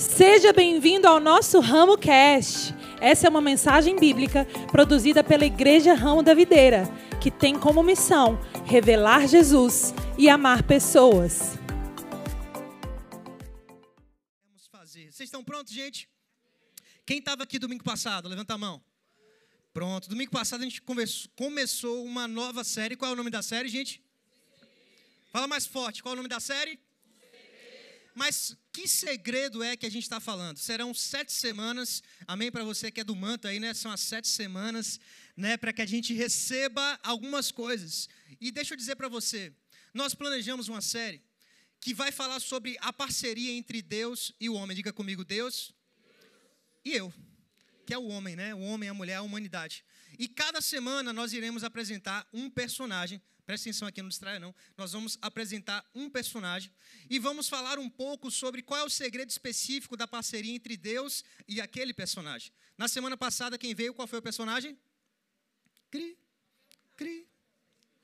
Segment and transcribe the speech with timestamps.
[0.00, 2.74] Seja bem-vindo ao nosso Ramo Cast.
[3.02, 6.84] Essa é uma mensagem bíblica produzida pela Igreja Ramo da Videira,
[7.20, 11.58] que tem como missão revelar Jesus e amar pessoas.
[14.42, 15.12] Vamos fazer.
[15.12, 16.08] Vocês estão prontos, gente?
[17.04, 18.26] Quem estava aqui domingo passado?
[18.26, 18.82] Levanta a mão.
[19.70, 20.08] Pronto.
[20.08, 20.80] Domingo passado a gente
[21.36, 22.96] começou uma nova série.
[22.96, 24.02] Qual é o nome da série, gente?
[25.30, 26.02] Fala mais forte.
[26.02, 26.80] Qual é o nome da série?
[28.14, 30.58] Mas que segredo é que a gente está falando?
[30.58, 32.50] Serão sete semanas, amém?
[32.50, 33.74] Para você que é do manto aí, né?
[33.74, 35.00] São as sete semanas,
[35.36, 35.56] né?
[35.56, 38.08] Para que a gente receba algumas coisas.
[38.40, 39.52] E deixa eu dizer para você,
[39.92, 41.22] nós planejamos uma série
[41.80, 44.76] que vai falar sobre a parceria entre Deus e o homem.
[44.76, 45.72] Diga comigo, Deus
[46.84, 47.12] e eu,
[47.84, 48.54] que é o homem, né?
[48.54, 49.84] O homem, a mulher, a humanidade.
[50.18, 53.20] E cada semana nós iremos apresentar um personagem.
[53.50, 54.54] Presta atenção aqui, não distraia não.
[54.76, 56.72] Nós vamos apresentar um personagem
[57.08, 61.24] e vamos falar um pouco sobre qual é o segredo específico da parceria entre Deus
[61.48, 62.52] e aquele personagem.
[62.78, 64.78] Na semana passada, quem veio, qual foi o personagem?
[65.90, 66.16] Cri,
[66.96, 67.26] cri,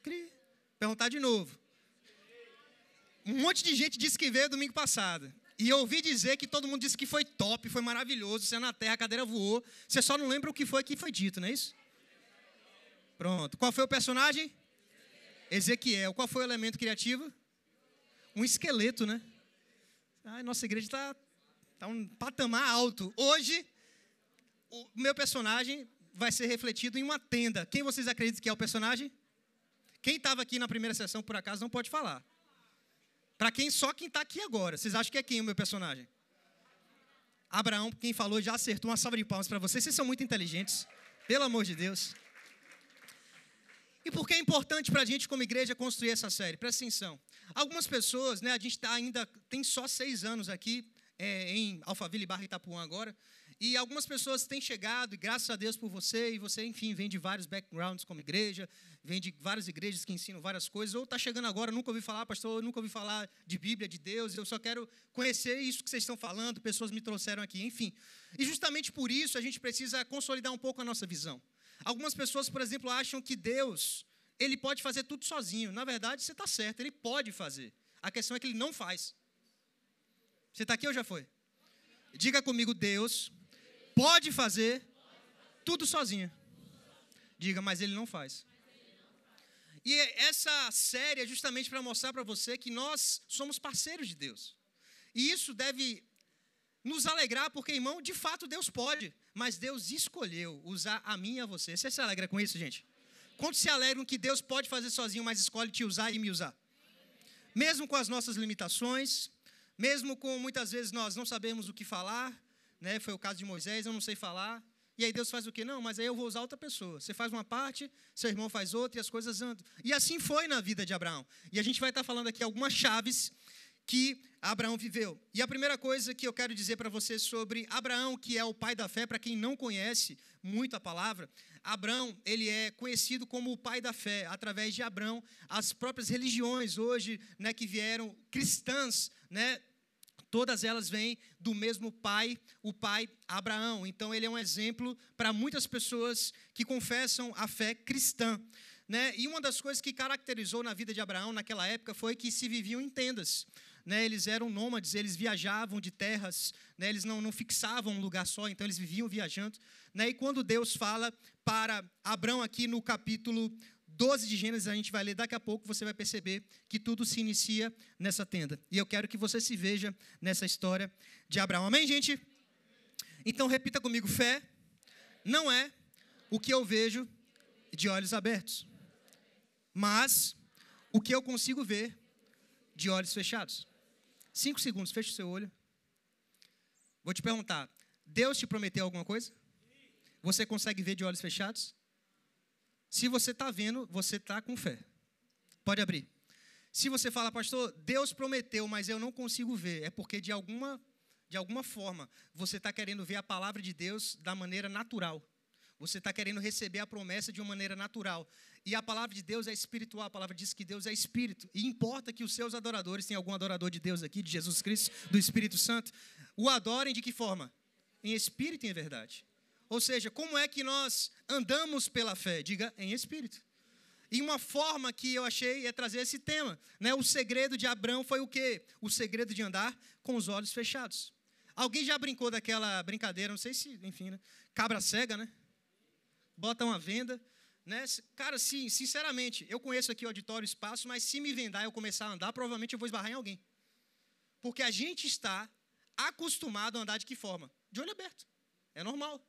[0.03, 0.33] cri.
[0.81, 1.57] Perguntar de novo.
[3.25, 5.33] Um monte de gente disse que veio domingo passado.
[5.57, 8.73] E eu ouvi dizer que todo mundo disse que foi top, foi maravilhoso, você na
[8.73, 9.63] terra, a cadeira voou.
[9.87, 11.73] Você só não lembra o que foi que foi dito, não é isso?
[13.17, 13.57] Pronto.
[13.57, 14.53] Qual foi o personagem?
[15.51, 16.15] Ezequiel.
[16.15, 17.33] Qual foi o elemento criativo?
[18.35, 19.21] Um esqueleto, né?
[20.25, 21.17] Ah, nossa igreja está
[21.79, 23.13] tá um patamar alto.
[23.17, 23.65] Hoje,
[24.71, 27.65] o meu personagem vai ser refletido em uma tenda.
[27.67, 29.13] Quem vocês acreditam que é o personagem?
[30.03, 32.25] Quem estava aqui na primeira sessão, por acaso, não pode falar.
[33.39, 34.77] Para quem só quem está aqui agora.
[34.77, 36.09] Vocês acham que é quem o meu personagem?
[37.51, 39.85] Abraão, quem falou, já acertou uma salva de palmas para vocês.
[39.85, 40.87] Vocês são muito inteligentes.
[41.29, 42.15] Pelo amor de Deus.
[44.07, 46.57] E por que é importante para a gente, como igreja, construir essa série?
[46.57, 47.19] Presta atenção.
[47.53, 52.25] Algumas pessoas, né, a gente tá ainda tem só seis anos aqui é, em Alphaville
[52.25, 53.17] Barra Itapuã agora,
[53.61, 57.09] e algumas pessoas têm chegado, e graças a Deus por você, e você, enfim, vem
[57.09, 58.69] de vários backgrounds como igreja,
[59.03, 62.25] vem de várias igrejas que ensinam várias coisas, ou está chegando agora, nunca ouvi falar,
[62.27, 66.05] pastor, nunca ouvi falar de Bíblia, de Deus, eu só quero conhecer isso que vocês
[66.05, 67.93] estão falando, pessoas me trouxeram aqui, enfim.
[68.39, 71.43] E justamente por isso a gente precisa consolidar um pouco a nossa visão.
[71.91, 74.05] Algumas pessoas, por exemplo, acham que Deus,
[74.41, 75.71] ele pode fazer tudo sozinho.
[75.71, 77.73] Na verdade, você está certo, ele pode fazer.
[78.03, 79.15] A questão é que ele não faz.
[80.53, 81.25] Você está aqui ou já foi?
[82.13, 83.31] Diga comigo, Deus
[83.95, 84.85] pode fazer
[85.65, 86.29] tudo sozinho.
[87.39, 88.45] Diga, mas ele não faz.
[89.85, 89.95] E
[90.31, 94.57] essa série é justamente para mostrar para você que nós somos parceiros de Deus.
[95.15, 96.03] E isso deve
[96.87, 101.41] nos alegrar, porque, irmão, de fato Deus pode, mas Deus escolheu usar a mim e
[101.41, 101.77] a você.
[101.77, 102.87] Você se alegra com isso, gente?
[103.37, 106.55] Quantos se alegram que Deus pode fazer sozinho, mas escolhe te usar e me usar?
[107.55, 109.31] Mesmo com as nossas limitações,
[109.77, 112.33] mesmo com muitas vezes nós não sabemos o que falar,
[112.81, 113.01] né?
[113.01, 114.63] Foi o caso de Moisés, eu não sei falar.
[114.99, 115.65] E aí Deus faz o quê?
[115.65, 116.99] Não, mas aí eu vou usar outra pessoa.
[117.01, 119.63] Você faz uma parte, seu irmão faz outra e as coisas andam.
[119.85, 121.27] E assim foi na vida de Abraão.
[121.53, 123.33] E a gente vai estar falando aqui algumas chaves
[123.87, 125.21] que Abraão viveu.
[125.33, 128.55] E a primeira coisa que eu quero dizer para você sobre Abraão, que é o
[128.55, 131.29] pai da fé, para quem não conhece muito a palavra,
[131.65, 136.79] Abraão, ele é conhecido como o pai da fé, através de Abraão, as próprias religiões
[136.79, 139.61] hoje, né, que vieram cristãs, né,
[140.31, 143.87] todas elas vêm do mesmo pai, o pai Abraão.
[143.87, 148.41] Então ele é um exemplo para muitas pessoas que confessam a fé cristã.
[148.89, 149.13] Né?
[149.17, 152.49] E uma das coisas que caracterizou na vida de Abraão naquela época foi que se
[152.49, 153.47] viviam em tendas.
[153.87, 154.05] Né?
[154.05, 156.89] Eles eram nômades, eles viajavam de terras, né?
[156.89, 159.57] eles não, não fixavam um lugar só, então eles viviam viajando.
[159.95, 160.09] Né?
[160.09, 161.13] E quando Deus fala
[161.45, 163.57] para Abraão aqui no capítulo
[163.87, 167.07] 12 de Gênesis, a gente vai ler daqui a pouco, você vai perceber que tudo
[167.07, 168.61] se inicia nessa tenda.
[168.71, 170.93] E eu quero que você se veja nessa história
[171.29, 171.65] de Abraão.
[171.65, 172.21] Amém, gente?
[173.25, 174.43] Então repita comigo: fé
[175.25, 175.71] não é
[176.29, 177.09] o que eu vejo
[177.73, 178.67] de olhos abertos,
[179.73, 180.37] mas
[180.93, 181.97] o que eu consigo ver
[182.75, 183.67] de olhos fechados.
[184.37, 185.51] Cinco segundos, fecha o seu olho.
[187.03, 187.71] Vou te perguntar:
[188.05, 189.33] Deus te prometeu alguma coisa?
[190.23, 191.75] Você consegue ver de olhos fechados?
[192.91, 194.79] Se você está vendo, você está com fé.
[195.65, 196.07] Pode abrir.
[196.71, 200.79] Se você fala, pastor, Deus prometeu, mas eu não consigo ver, é porque de alguma,
[201.31, 205.27] de alguma forma você está querendo ver a palavra de Deus da maneira natural.
[205.79, 208.31] Você está querendo receber a promessa de uma maneira natural.
[208.67, 211.49] E a palavra de Deus é espiritual, a palavra diz que Deus é espírito.
[211.55, 214.91] E importa que os seus adoradores, tem algum adorador de Deus aqui, de Jesus Cristo,
[215.09, 215.93] do Espírito Santo,
[216.37, 217.53] o adorem de que forma?
[218.03, 219.25] Em espírito e em verdade.
[219.69, 222.43] Ou seja, como é que nós andamos pela fé?
[222.43, 223.41] Diga em espírito.
[224.11, 226.59] E uma forma que eu achei é trazer esse tema.
[226.81, 226.93] Né?
[226.93, 228.65] O segredo de Abraão foi o quê?
[228.81, 231.13] O segredo de andar com os olhos fechados.
[231.55, 234.21] Alguém já brincou daquela brincadeira, não sei se, enfim, né?
[234.53, 235.33] cabra cega, né?
[236.37, 237.21] Bota uma venda,
[237.67, 237.85] né?
[238.15, 241.73] Cara, sim, sinceramente, eu conheço aqui o auditório, espaço, mas se me vendar e eu
[241.73, 243.41] começar a andar, provavelmente eu vou esbarrar em alguém.
[244.41, 245.51] Porque a gente está
[245.97, 247.51] acostumado a andar de que forma?
[247.73, 248.25] De olho aberto.
[248.73, 249.21] É normal.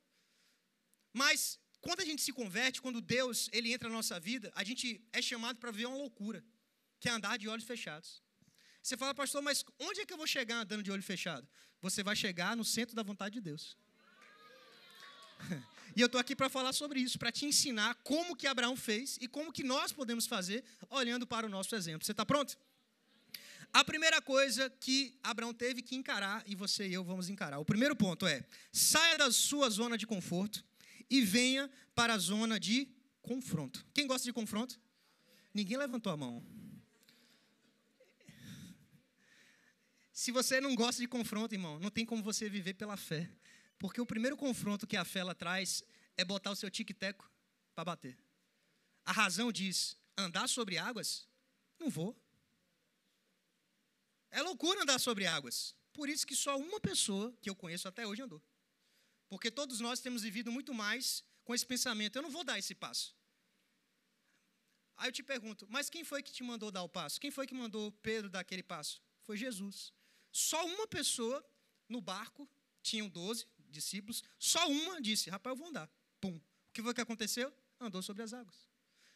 [1.12, 5.04] Mas quando a gente se converte, quando Deus ele entra na nossa vida, a gente
[5.12, 6.46] é chamado para viver uma loucura,
[7.00, 8.22] que é andar de olhos fechados.
[8.84, 11.48] Você fala, pastor, mas onde é que eu vou chegar andando de olho fechado?
[11.82, 13.76] Você vai chegar no centro da vontade de Deus.
[15.98, 19.18] E eu estou aqui para falar sobre isso, para te ensinar como que Abraão fez
[19.20, 22.06] e como que nós podemos fazer olhando para o nosso exemplo.
[22.06, 22.56] Você está pronto?
[23.74, 27.58] A primeira coisa que Abraão teve que encarar, e você e eu vamos encarar.
[27.58, 30.64] O primeiro ponto é: saia da sua zona de conforto
[31.10, 32.88] e venha para a zona de
[33.24, 33.84] confronto.
[33.92, 34.80] Quem gosta de confronto?
[35.52, 36.46] Ninguém levantou a mão.
[40.14, 43.28] Se você não gosta de confronto, irmão, não tem como você viver pela fé.
[43.80, 45.84] Porque o primeiro confronto que a fé ela traz
[46.16, 47.32] é botar o seu tic-teco
[47.76, 48.18] para bater.
[49.06, 51.28] A razão diz: andar sobre águas?
[51.80, 52.20] Não vou.
[54.32, 55.76] É loucura andar sobre águas.
[55.94, 58.42] Por isso que só uma pessoa que eu conheço até hoje andou.
[59.30, 62.74] Porque todos nós temos vivido muito mais com esse pensamento: eu não vou dar esse
[62.74, 63.16] passo.
[64.98, 67.22] Aí eu te pergunto: mas quem foi que te mandou dar o passo?
[67.22, 69.02] Quem foi que mandou Pedro dar aquele passo?
[69.24, 69.94] Foi Jesus.
[70.32, 71.46] Só uma pessoa
[71.88, 72.50] no barco,
[72.82, 75.90] tinham 12 discípulos, só uma disse: rapaz, eu vou andar.
[76.20, 76.36] Pum.
[76.36, 76.42] O
[76.74, 77.54] que foi que aconteceu?
[77.80, 78.68] Andou sobre as águas.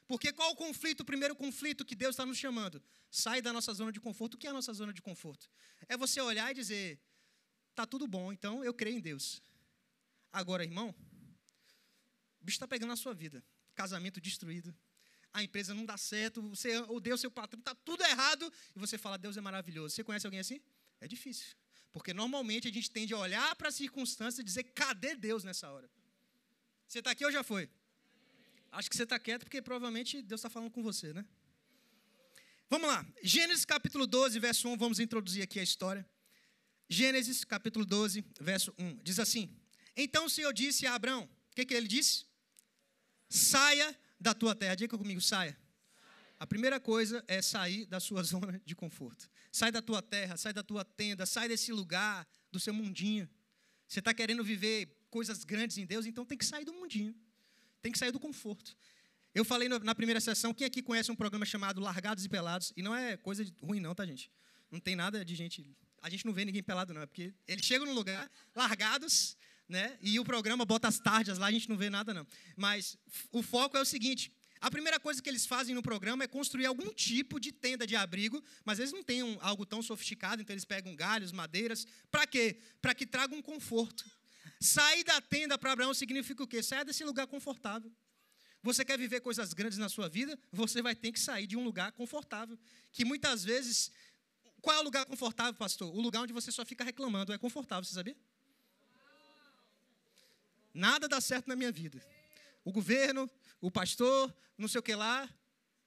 [0.07, 2.81] Porque qual o conflito, o primeiro conflito que Deus está nos chamando?
[3.09, 4.33] Sai da nossa zona de conforto.
[4.33, 5.50] O que é a nossa zona de conforto?
[5.88, 7.00] É você olhar e dizer:
[7.74, 9.42] tá tudo bom, então eu creio em Deus.
[10.31, 10.95] Agora, irmão,
[12.42, 13.44] o bicho está pegando na sua vida.
[13.74, 14.75] Casamento destruído.
[15.33, 18.97] A empresa não dá certo, você odeia o seu patrão, está tudo errado, e você
[18.97, 19.95] fala, Deus é maravilhoso.
[19.95, 20.59] Você conhece alguém assim?
[21.00, 21.56] É difícil.
[21.92, 25.70] Porque normalmente a gente tende a olhar para a circunstância e dizer, cadê Deus nessa
[25.70, 25.90] hora?
[26.88, 27.70] Você está aqui ou já foi?
[28.72, 31.26] Acho que você está quieto porque provavelmente Deus está falando com você, né?
[32.70, 33.06] Vamos lá.
[33.22, 34.78] Gênesis capítulo 12, verso 1.
[34.78, 36.08] Vamos introduzir aqui a história.
[36.88, 39.00] Gênesis capítulo 12, verso 1.
[39.04, 39.54] Diz assim:
[39.96, 42.26] Então o Senhor disse a Abraão: O que, que ele disse?
[43.28, 44.76] Saia da tua terra.
[44.76, 45.58] Diga comigo, saia.
[46.40, 49.30] A primeira coisa é sair da sua zona de conforto.
[49.51, 53.30] Sai da tua terra, sai da tua tenda, sai desse lugar, do seu mundinho.
[53.88, 57.13] Você está querendo viver coisas grandes em Deus, então tem que sair do mundinho.
[57.81, 58.75] Tem que sair do conforto.
[59.33, 62.74] Eu falei na primeira sessão, quem aqui conhece um programa chamado Largados e Pelados?
[62.75, 64.30] E não é coisa ruim, não, tá, gente?
[64.69, 65.65] Não tem nada de gente.
[66.01, 67.01] A gente não vê ninguém pelado, não.
[67.01, 69.38] É porque eles chegam no lugar, largados,
[69.68, 69.97] né?
[70.01, 72.27] E o programa bota as tardes lá, a gente não vê nada, não.
[72.57, 72.97] Mas
[73.31, 74.31] o foco é o seguinte:
[74.62, 77.96] a primeira coisa que eles fazem no programa é construir algum tipo de tenda de
[77.96, 81.88] abrigo, mas eles não têm um, algo tão sofisticado, então eles pegam galhos, madeiras.
[82.12, 82.60] Para quê?
[82.80, 84.06] Para que traga um conforto.
[84.60, 86.62] Sair da tenda para Abraão significa o quê?
[86.62, 87.92] Sair desse lugar confortável.
[88.62, 90.38] Você quer viver coisas grandes na sua vida?
[90.52, 92.56] Você vai ter que sair de um lugar confortável.
[92.92, 93.92] Que muitas vezes.
[94.62, 95.92] Qual é o lugar confortável, pastor?
[95.92, 97.34] O lugar onde você só fica reclamando.
[97.34, 98.16] É confortável, você sabia?
[100.72, 102.00] Nada dá certo na minha vida.
[102.64, 103.28] O governo,
[103.62, 105.30] o pastor, não sei o que lá.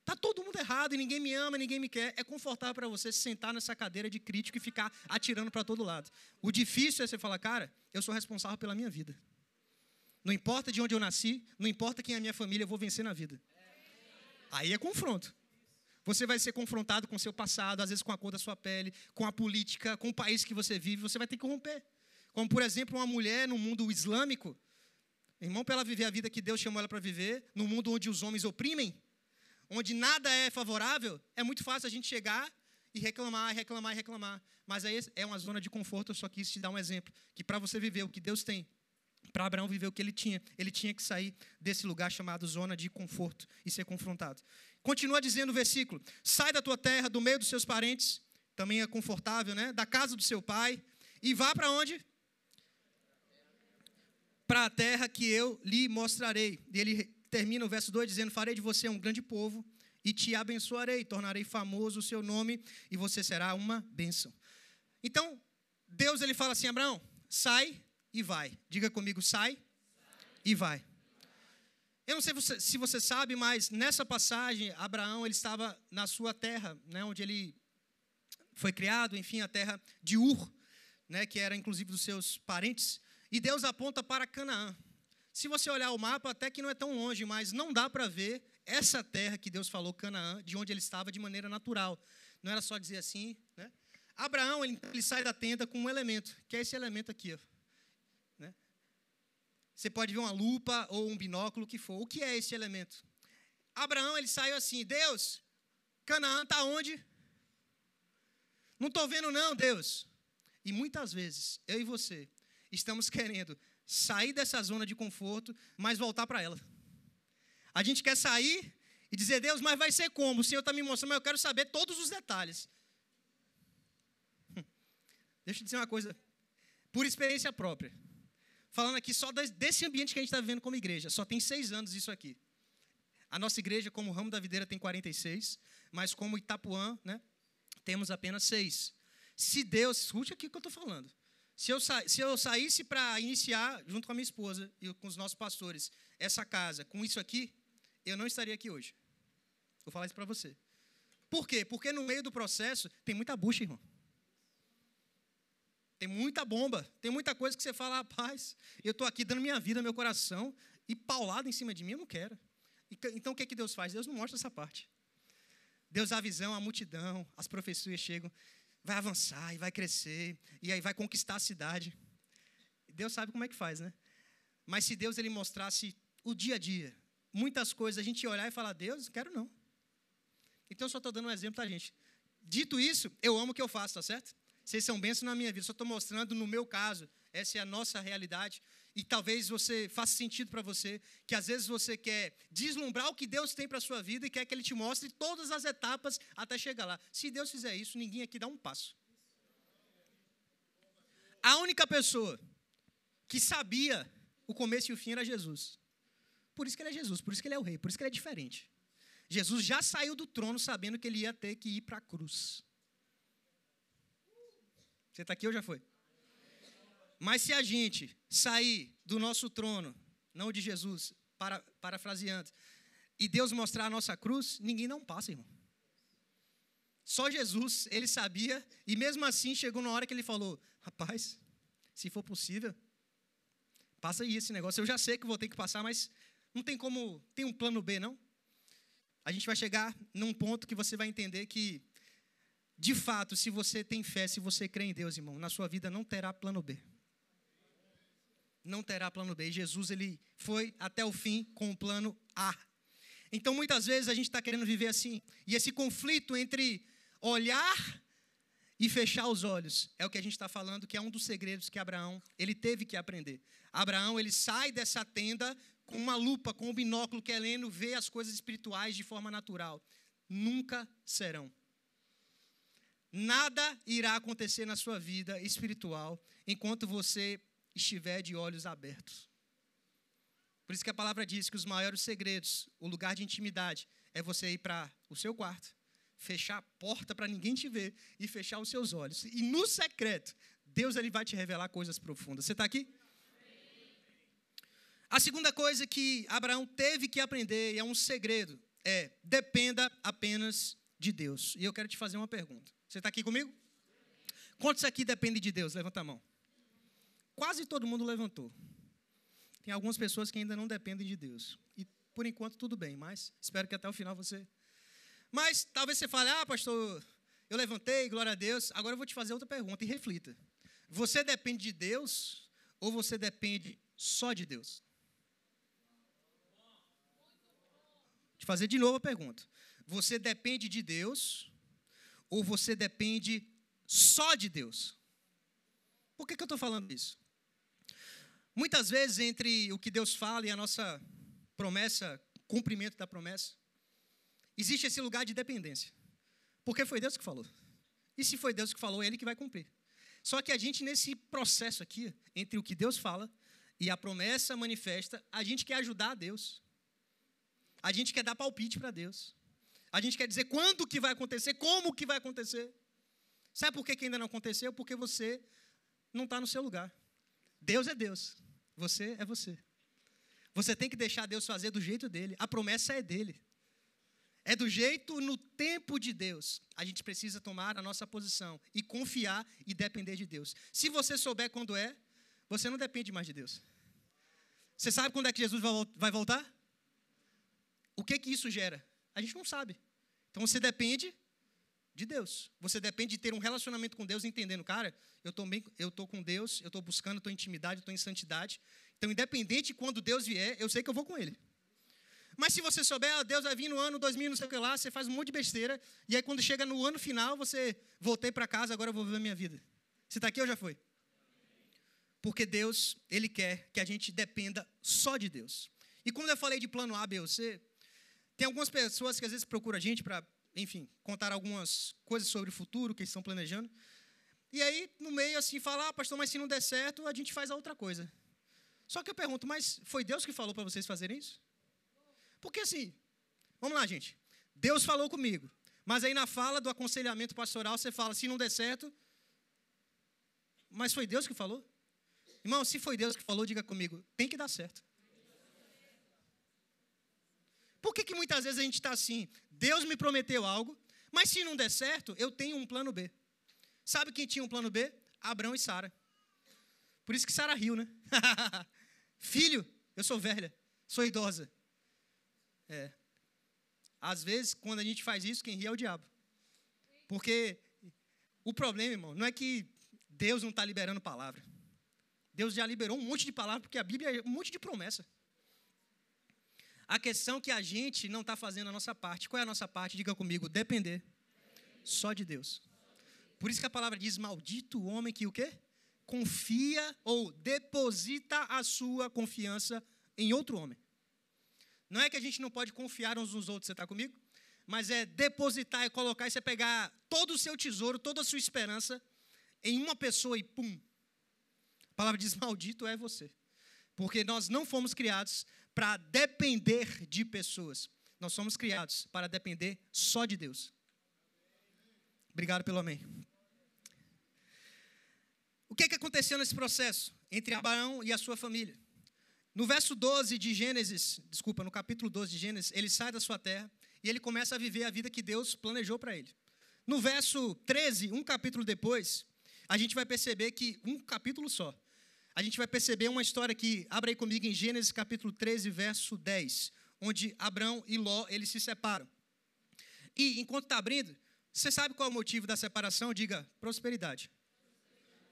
[0.00, 2.14] Está todo mundo errado e ninguém me ama, ninguém me quer.
[2.16, 5.82] É confortável para você se sentar nessa cadeira de crítico e ficar atirando para todo
[5.82, 6.10] lado.
[6.40, 9.18] O difícil é você falar, cara, eu sou responsável pela minha vida.
[10.22, 12.78] Não importa de onde eu nasci, não importa quem é a minha família, eu vou
[12.78, 13.40] vencer na vida.
[14.52, 15.34] Aí é confronto.
[16.04, 18.54] Você vai ser confrontado com o seu passado, às vezes com a cor da sua
[18.54, 21.82] pele, com a política, com o país que você vive, você vai ter que romper.
[22.32, 24.56] Como, por exemplo, uma mulher no mundo islâmico,
[25.44, 28.08] irmão, para ela viver a vida que Deus chamou ela para viver, no mundo onde
[28.08, 28.94] os homens oprimem,
[29.70, 32.50] onde nada é favorável, é muito fácil a gente chegar
[32.94, 34.42] e reclamar, reclamar reclamar.
[34.66, 37.12] Mas aí é uma zona de conforto, eu só quis te dar um exemplo.
[37.34, 38.66] Que para você viver o que Deus tem,
[39.32, 42.76] para Abraão viver o que ele tinha, ele tinha que sair desse lugar chamado zona
[42.76, 44.42] de conforto e ser confrontado.
[44.82, 48.22] Continua dizendo o versículo: sai da tua terra, do meio dos seus parentes,
[48.54, 49.72] também é confortável, né?
[49.72, 50.80] Da casa do seu pai,
[51.22, 52.00] e vá para onde?
[54.46, 56.60] Para a terra que eu lhe mostrarei.
[56.72, 59.64] E ele termina o verso 2 dizendo: Farei de você um grande povo
[60.04, 64.32] e te abençoarei, tornarei famoso o seu nome e você será uma bênção.
[65.02, 65.40] Então,
[65.88, 67.82] Deus ele fala assim: Abraão, sai
[68.12, 68.56] e vai.
[68.68, 69.58] Diga comigo, sai,
[70.44, 70.84] e vai.
[72.06, 76.78] Eu não sei se você sabe, mas nessa passagem, Abraão ele estava na sua terra,
[76.86, 77.56] né, onde ele
[78.52, 80.52] foi criado, enfim, a terra de Ur,
[81.08, 83.00] né, que era inclusive dos seus parentes,
[83.34, 84.76] e Deus aponta para Canaã.
[85.32, 88.06] Se você olhar o mapa, até que não é tão longe, mas não dá para
[88.06, 92.00] ver essa terra que Deus falou, Canaã, de onde ele estava de maneira natural.
[92.40, 93.72] Não era só dizer assim, né?
[94.16, 97.34] Abraão, ele, ele, sai da tenda com um elemento, que é esse elemento aqui.
[97.34, 97.38] Ó.
[98.38, 98.54] Né?
[99.74, 102.00] Você pode ver uma lupa ou um binóculo, o que for.
[102.00, 103.04] O que é esse elemento?
[103.74, 105.42] Abraão, ele saiu assim, Deus,
[106.06, 107.04] Canaã está onde?
[108.78, 110.06] Não estou vendo não, Deus.
[110.64, 112.28] E muitas vezes, eu e você,
[112.74, 116.58] estamos querendo sair dessa zona de conforto, mas voltar para ela.
[117.72, 118.72] A gente quer sair
[119.10, 120.40] e dizer, Deus, mas vai ser como?
[120.40, 122.68] O Senhor está me mostrando, mas eu quero saber todos os detalhes.
[125.44, 126.16] Deixa eu dizer uma coisa,
[126.90, 127.92] por experiência própria.
[128.70, 131.08] Falando aqui só desse ambiente que a gente está vivendo como igreja.
[131.10, 132.36] Só tem seis anos isso aqui.
[133.30, 135.58] A nossa igreja, como ramo da videira, tem 46,
[135.92, 137.20] mas como Itapuã, né,
[137.84, 138.94] temos apenas seis.
[139.36, 141.12] Se Deus, escute aqui o que eu estou falando.
[141.56, 145.06] Se eu, sa se eu saísse para iniciar, junto com a minha esposa e com
[145.06, 147.52] os nossos pastores, essa casa com isso aqui,
[148.04, 148.94] eu não estaria aqui hoje.
[149.84, 150.56] Vou falar isso para você.
[151.30, 151.64] Por quê?
[151.64, 153.80] Porque no meio do processo tem muita bucha, irmão.
[155.98, 159.58] Tem muita bomba, tem muita coisa que você fala, rapaz, eu estou aqui dando minha
[159.60, 160.54] vida, meu coração,
[160.88, 162.38] e paulado em cima de mim, eu não quero.
[163.14, 163.92] Então o que, que Deus faz?
[163.92, 164.90] Deus não mostra essa parte.
[165.90, 168.30] Deus dá visão, a multidão, as profecias chegam
[168.84, 171.96] vai avançar e vai crescer, e aí vai conquistar a cidade.
[172.88, 173.92] Deus sabe como é que faz, né?
[174.66, 176.94] Mas se Deus ele mostrasse o dia a dia,
[177.32, 179.50] muitas coisas, a gente olhar e falar, Deus, quero não.
[180.70, 181.92] Então, eu só estou dando um exemplo para a gente.
[182.42, 184.34] Dito isso, eu amo o que eu faço, tá certo?
[184.64, 187.64] Vocês são bênçãos na minha vida, só estou mostrando no meu caso, essa é a
[187.64, 188.62] nossa realidade.
[188.96, 193.26] E talvez você faça sentido para você que às vezes você quer deslumbrar o que
[193.26, 196.20] Deus tem para a sua vida e quer que Ele te mostre todas as etapas
[196.36, 197.00] até chegar lá.
[197.12, 198.96] Se Deus fizer isso, ninguém aqui dá um passo.
[201.42, 202.40] A única pessoa
[203.26, 204.10] que sabia
[204.46, 205.78] o começo e o fim era Jesus.
[206.54, 207.98] Por isso que ele é Jesus, por isso que ele é o rei, por isso
[207.98, 208.70] que ele é diferente.
[209.28, 212.64] Jesus já saiu do trono sabendo que ele ia ter que ir para a cruz.
[215.12, 215.82] Você está aqui ou já foi?
[217.24, 219.94] Mas se a gente sair do nosso trono,
[220.34, 222.50] não de Jesus, para, parafraseando,
[223.18, 225.46] e Deus mostrar a nossa cruz, ninguém não passa, irmão.
[227.02, 231.40] Só Jesus, ele sabia, e mesmo assim chegou na hora que ele falou: Rapaz,
[231.94, 232.74] se for possível,
[234.02, 234.82] passa aí esse negócio.
[234.82, 236.10] Eu já sei que vou ter que passar, mas
[236.52, 237.24] não tem como.
[237.34, 238.18] Tem um plano B, não?
[239.24, 241.82] A gente vai chegar num ponto que você vai entender que,
[242.76, 245.88] de fato, se você tem fé, se você crê em Deus, irmão, na sua vida
[245.90, 246.78] não terá plano B
[248.64, 249.52] não terá plano B.
[249.52, 252.56] Jesus ele foi até o fim com o plano A.
[253.30, 255.20] Então muitas vezes a gente está querendo viver assim.
[255.46, 256.84] E esse conflito entre
[257.20, 258.02] olhar
[258.78, 261.24] e fechar os olhos é o que a gente está falando, que é um dos
[261.24, 263.40] segredos que Abraão ele teve que aprender.
[263.72, 265.56] Abraão ele sai dessa tenda
[265.86, 269.82] com uma lupa, com um binóculo, querendo ver as coisas espirituais de forma natural.
[270.28, 271.52] Nunca serão.
[273.12, 277.40] Nada irá acontecer na sua vida espiritual enquanto você
[277.74, 279.28] estiver de olhos abertos.
[280.66, 284.22] Por isso que a palavra diz que os maiores segredos, o lugar de intimidade, é
[284.22, 285.74] você ir para o seu quarto,
[286.16, 289.24] fechar a porta para ninguém te ver e fechar os seus olhos.
[289.24, 292.44] E no secreto, Deus ele vai te revelar coisas profundas.
[292.44, 292.88] Você está aqui?
[295.10, 300.76] A segunda coisa que Abraão teve que aprender, e é um segredo, é dependa apenas
[300.98, 301.54] de Deus.
[301.56, 302.72] E eu quero te fazer uma pergunta.
[302.88, 303.52] Você está aqui comigo?
[304.58, 305.74] Quantos aqui dependem de Deus?
[305.74, 306.22] Levanta a mão.
[307.34, 308.52] Quase todo mundo levantou.
[309.62, 311.58] Tem algumas pessoas que ainda não dependem de Deus.
[311.76, 314.46] E por enquanto tudo bem, mas espero que até o final você.
[315.32, 317.04] Mas talvez você fale, ah, pastor,
[317.50, 318.70] eu levantei, glória a Deus.
[318.74, 320.36] Agora eu vou te fazer outra pergunta e reflita.
[320.88, 322.48] Você depende de Deus
[322.78, 324.82] ou você depende só de Deus?
[328.30, 329.42] Vou te fazer de novo a pergunta.
[329.86, 331.50] Você depende de Deus
[332.30, 333.46] ou você depende
[333.86, 334.96] só de Deus?
[336.16, 337.18] Por que, que eu estou falando isso?
[338.54, 341.02] Muitas vezes, entre o que Deus fala e a nossa
[341.56, 343.54] promessa, cumprimento da promessa,
[344.56, 345.92] existe esse lugar de dependência.
[346.64, 347.46] Porque foi Deus que falou.
[348.16, 349.66] E se foi Deus que falou, é Ele que vai cumprir.
[350.22, 353.30] Só que a gente, nesse processo aqui, entre o que Deus fala
[353.78, 356.62] e a promessa manifesta, a gente quer ajudar a Deus.
[357.82, 359.36] A gente quer dar palpite para Deus.
[359.92, 362.72] A gente quer dizer quando que vai acontecer, como que vai acontecer.
[363.52, 364.72] Sabe por que, que ainda não aconteceu?
[364.72, 365.40] Porque você
[366.12, 366.92] não está no seu lugar.
[367.60, 368.36] Deus é Deus.
[368.76, 369.56] Você é você.
[370.54, 372.36] Você tem que deixar Deus fazer do jeito dele.
[372.38, 373.40] A promessa é dele.
[374.44, 376.62] É do jeito no tempo de Deus.
[376.76, 380.54] A gente precisa tomar a nossa posição e confiar e depender de Deus.
[380.72, 381.96] Se você souber quando é,
[382.48, 383.62] você não depende mais de Deus.
[384.76, 385.62] Você sabe quando é que Jesus
[385.96, 386.44] vai voltar?
[387.96, 388.84] O que que isso gera?
[389.14, 389.80] A gente não sabe.
[390.30, 391.14] Então você depende
[391.94, 392.50] de Deus.
[392.60, 396.06] Você depende de ter um relacionamento com Deus, entendendo, cara, eu tô, bem, eu tô
[396.06, 398.60] com Deus, eu estou buscando, estou em intimidade, estou em santidade.
[398.98, 401.38] Então, independente de quando Deus vier, eu sei que eu vou com Ele.
[402.36, 404.56] Mas se você souber, ah, Deus vai vir no ano 2000, não sei o que
[404.56, 407.76] lá, você faz um monte de besteira, e aí quando chega no ano final, você
[408.00, 409.62] voltei para casa, agora eu vou viver a minha vida.
[410.08, 410.76] Você está aqui ou já foi?
[412.20, 415.70] Porque Deus, Ele quer que a gente dependa só de Deus.
[416.04, 417.60] E quando eu falei de plano A, B ou C,
[418.36, 422.50] tem algumas pessoas que às vezes procuram a gente para, enfim, contar algumas coisas sobre
[422.50, 423.70] o futuro que eles estão planejando.
[424.52, 427.32] E aí, no meio, assim, falar, ah, pastor, mas se não der certo, a gente
[427.32, 428.10] faz a outra coisa.
[428.86, 431.40] Só que eu pergunto, mas foi Deus que falou para vocês fazerem isso?
[432.40, 432.94] Porque assim,
[433.60, 434.16] vamos lá, gente.
[434.54, 435.50] Deus falou comigo.
[435.84, 438.92] Mas aí na fala do aconselhamento pastoral, você fala, se não der certo.
[440.70, 441.66] Mas foi Deus que falou?
[442.44, 444.82] Irmão, se foi Deus que falou, diga comigo, tem que dar certo.
[447.80, 449.28] Por que, que muitas vezes a gente está assim?
[449.58, 450.78] Deus me prometeu algo,
[451.10, 453.10] mas se não der certo, eu tenho um plano B.
[453.84, 454.92] Sabe quem tinha um plano B?
[455.20, 455.92] Abraão e Sara.
[457.04, 457.88] Por isso que Sara riu, né?
[459.18, 460.52] Filho, eu sou velha,
[460.86, 461.50] sou idosa.
[462.68, 462.92] É.
[464.00, 466.04] Às vezes, quando a gente faz isso, quem ri é o diabo.
[467.06, 467.58] Porque
[468.42, 469.66] o problema, irmão, não é que
[470.08, 471.42] Deus não está liberando palavra.
[472.32, 475.06] Deus já liberou um monte de palavra, porque a Bíblia é um monte de promessa.
[476.86, 479.28] A questão é que a gente não está fazendo a nossa parte.
[479.28, 479.96] Qual é a nossa parte?
[479.96, 481.02] Diga comigo, depender
[481.82, 482.62] só de Deus.
[483.38, 485.58] Por isso que a palavra diz: maldito o homem que o quê?
[486.06, 489.82] Confia ou deposita a sua confiança
[490.16, 490.78] em outro homem.
[491.88, 494.14] Não é que a gente não pode confiar uns nos outros, você está comigo?
[494.66, 498.38] Mas é depositar, é colocar, isso é pegar todo o seu tesouro, toda a sua
[498.38, 499.00] esperança
[499.62, 500.80] em uma pessoa e pum.
[501.90, 503.30] A palavra diz: maldito é você.
[503.94, 507.90] Porque nós não fomos criados para depender de pessoas.
[508.20, 510.72] Nós somos criados para depender só de Deus.
[512.32, 513.00] Obrigado pelo amém.
[515.68, 518.78] O que, que aconteceu nesse processo entre Abraão e a sua família?
[519.54, 523.38] No verso 12 de Gênesis, desculpa, no capítulo 12 de Gênesis, ele sai da sua
[523.38, 523.70] terra
[524.02, 526.34] e ele começa a viver a vida que Deus planejou para ele.
[526.86, 529.24] No verso 13, um capítulo depois,
[529.68, 531.76] a gente vai perceber que, um capítulo só,
[532.34, 536.16] a gente vai perceber uma história que, abre aí comigo em Gênesis capítulo 13, verso
[536.16, 539.08] 10, onde Abraão e Ló, eles se separam.
[540.16, 541.16] E, enquanto está abrindo,
[541.52, 543.14] você sabe qual é o motivo da separação?
[543.14, 544.30] Diga, prosperidade.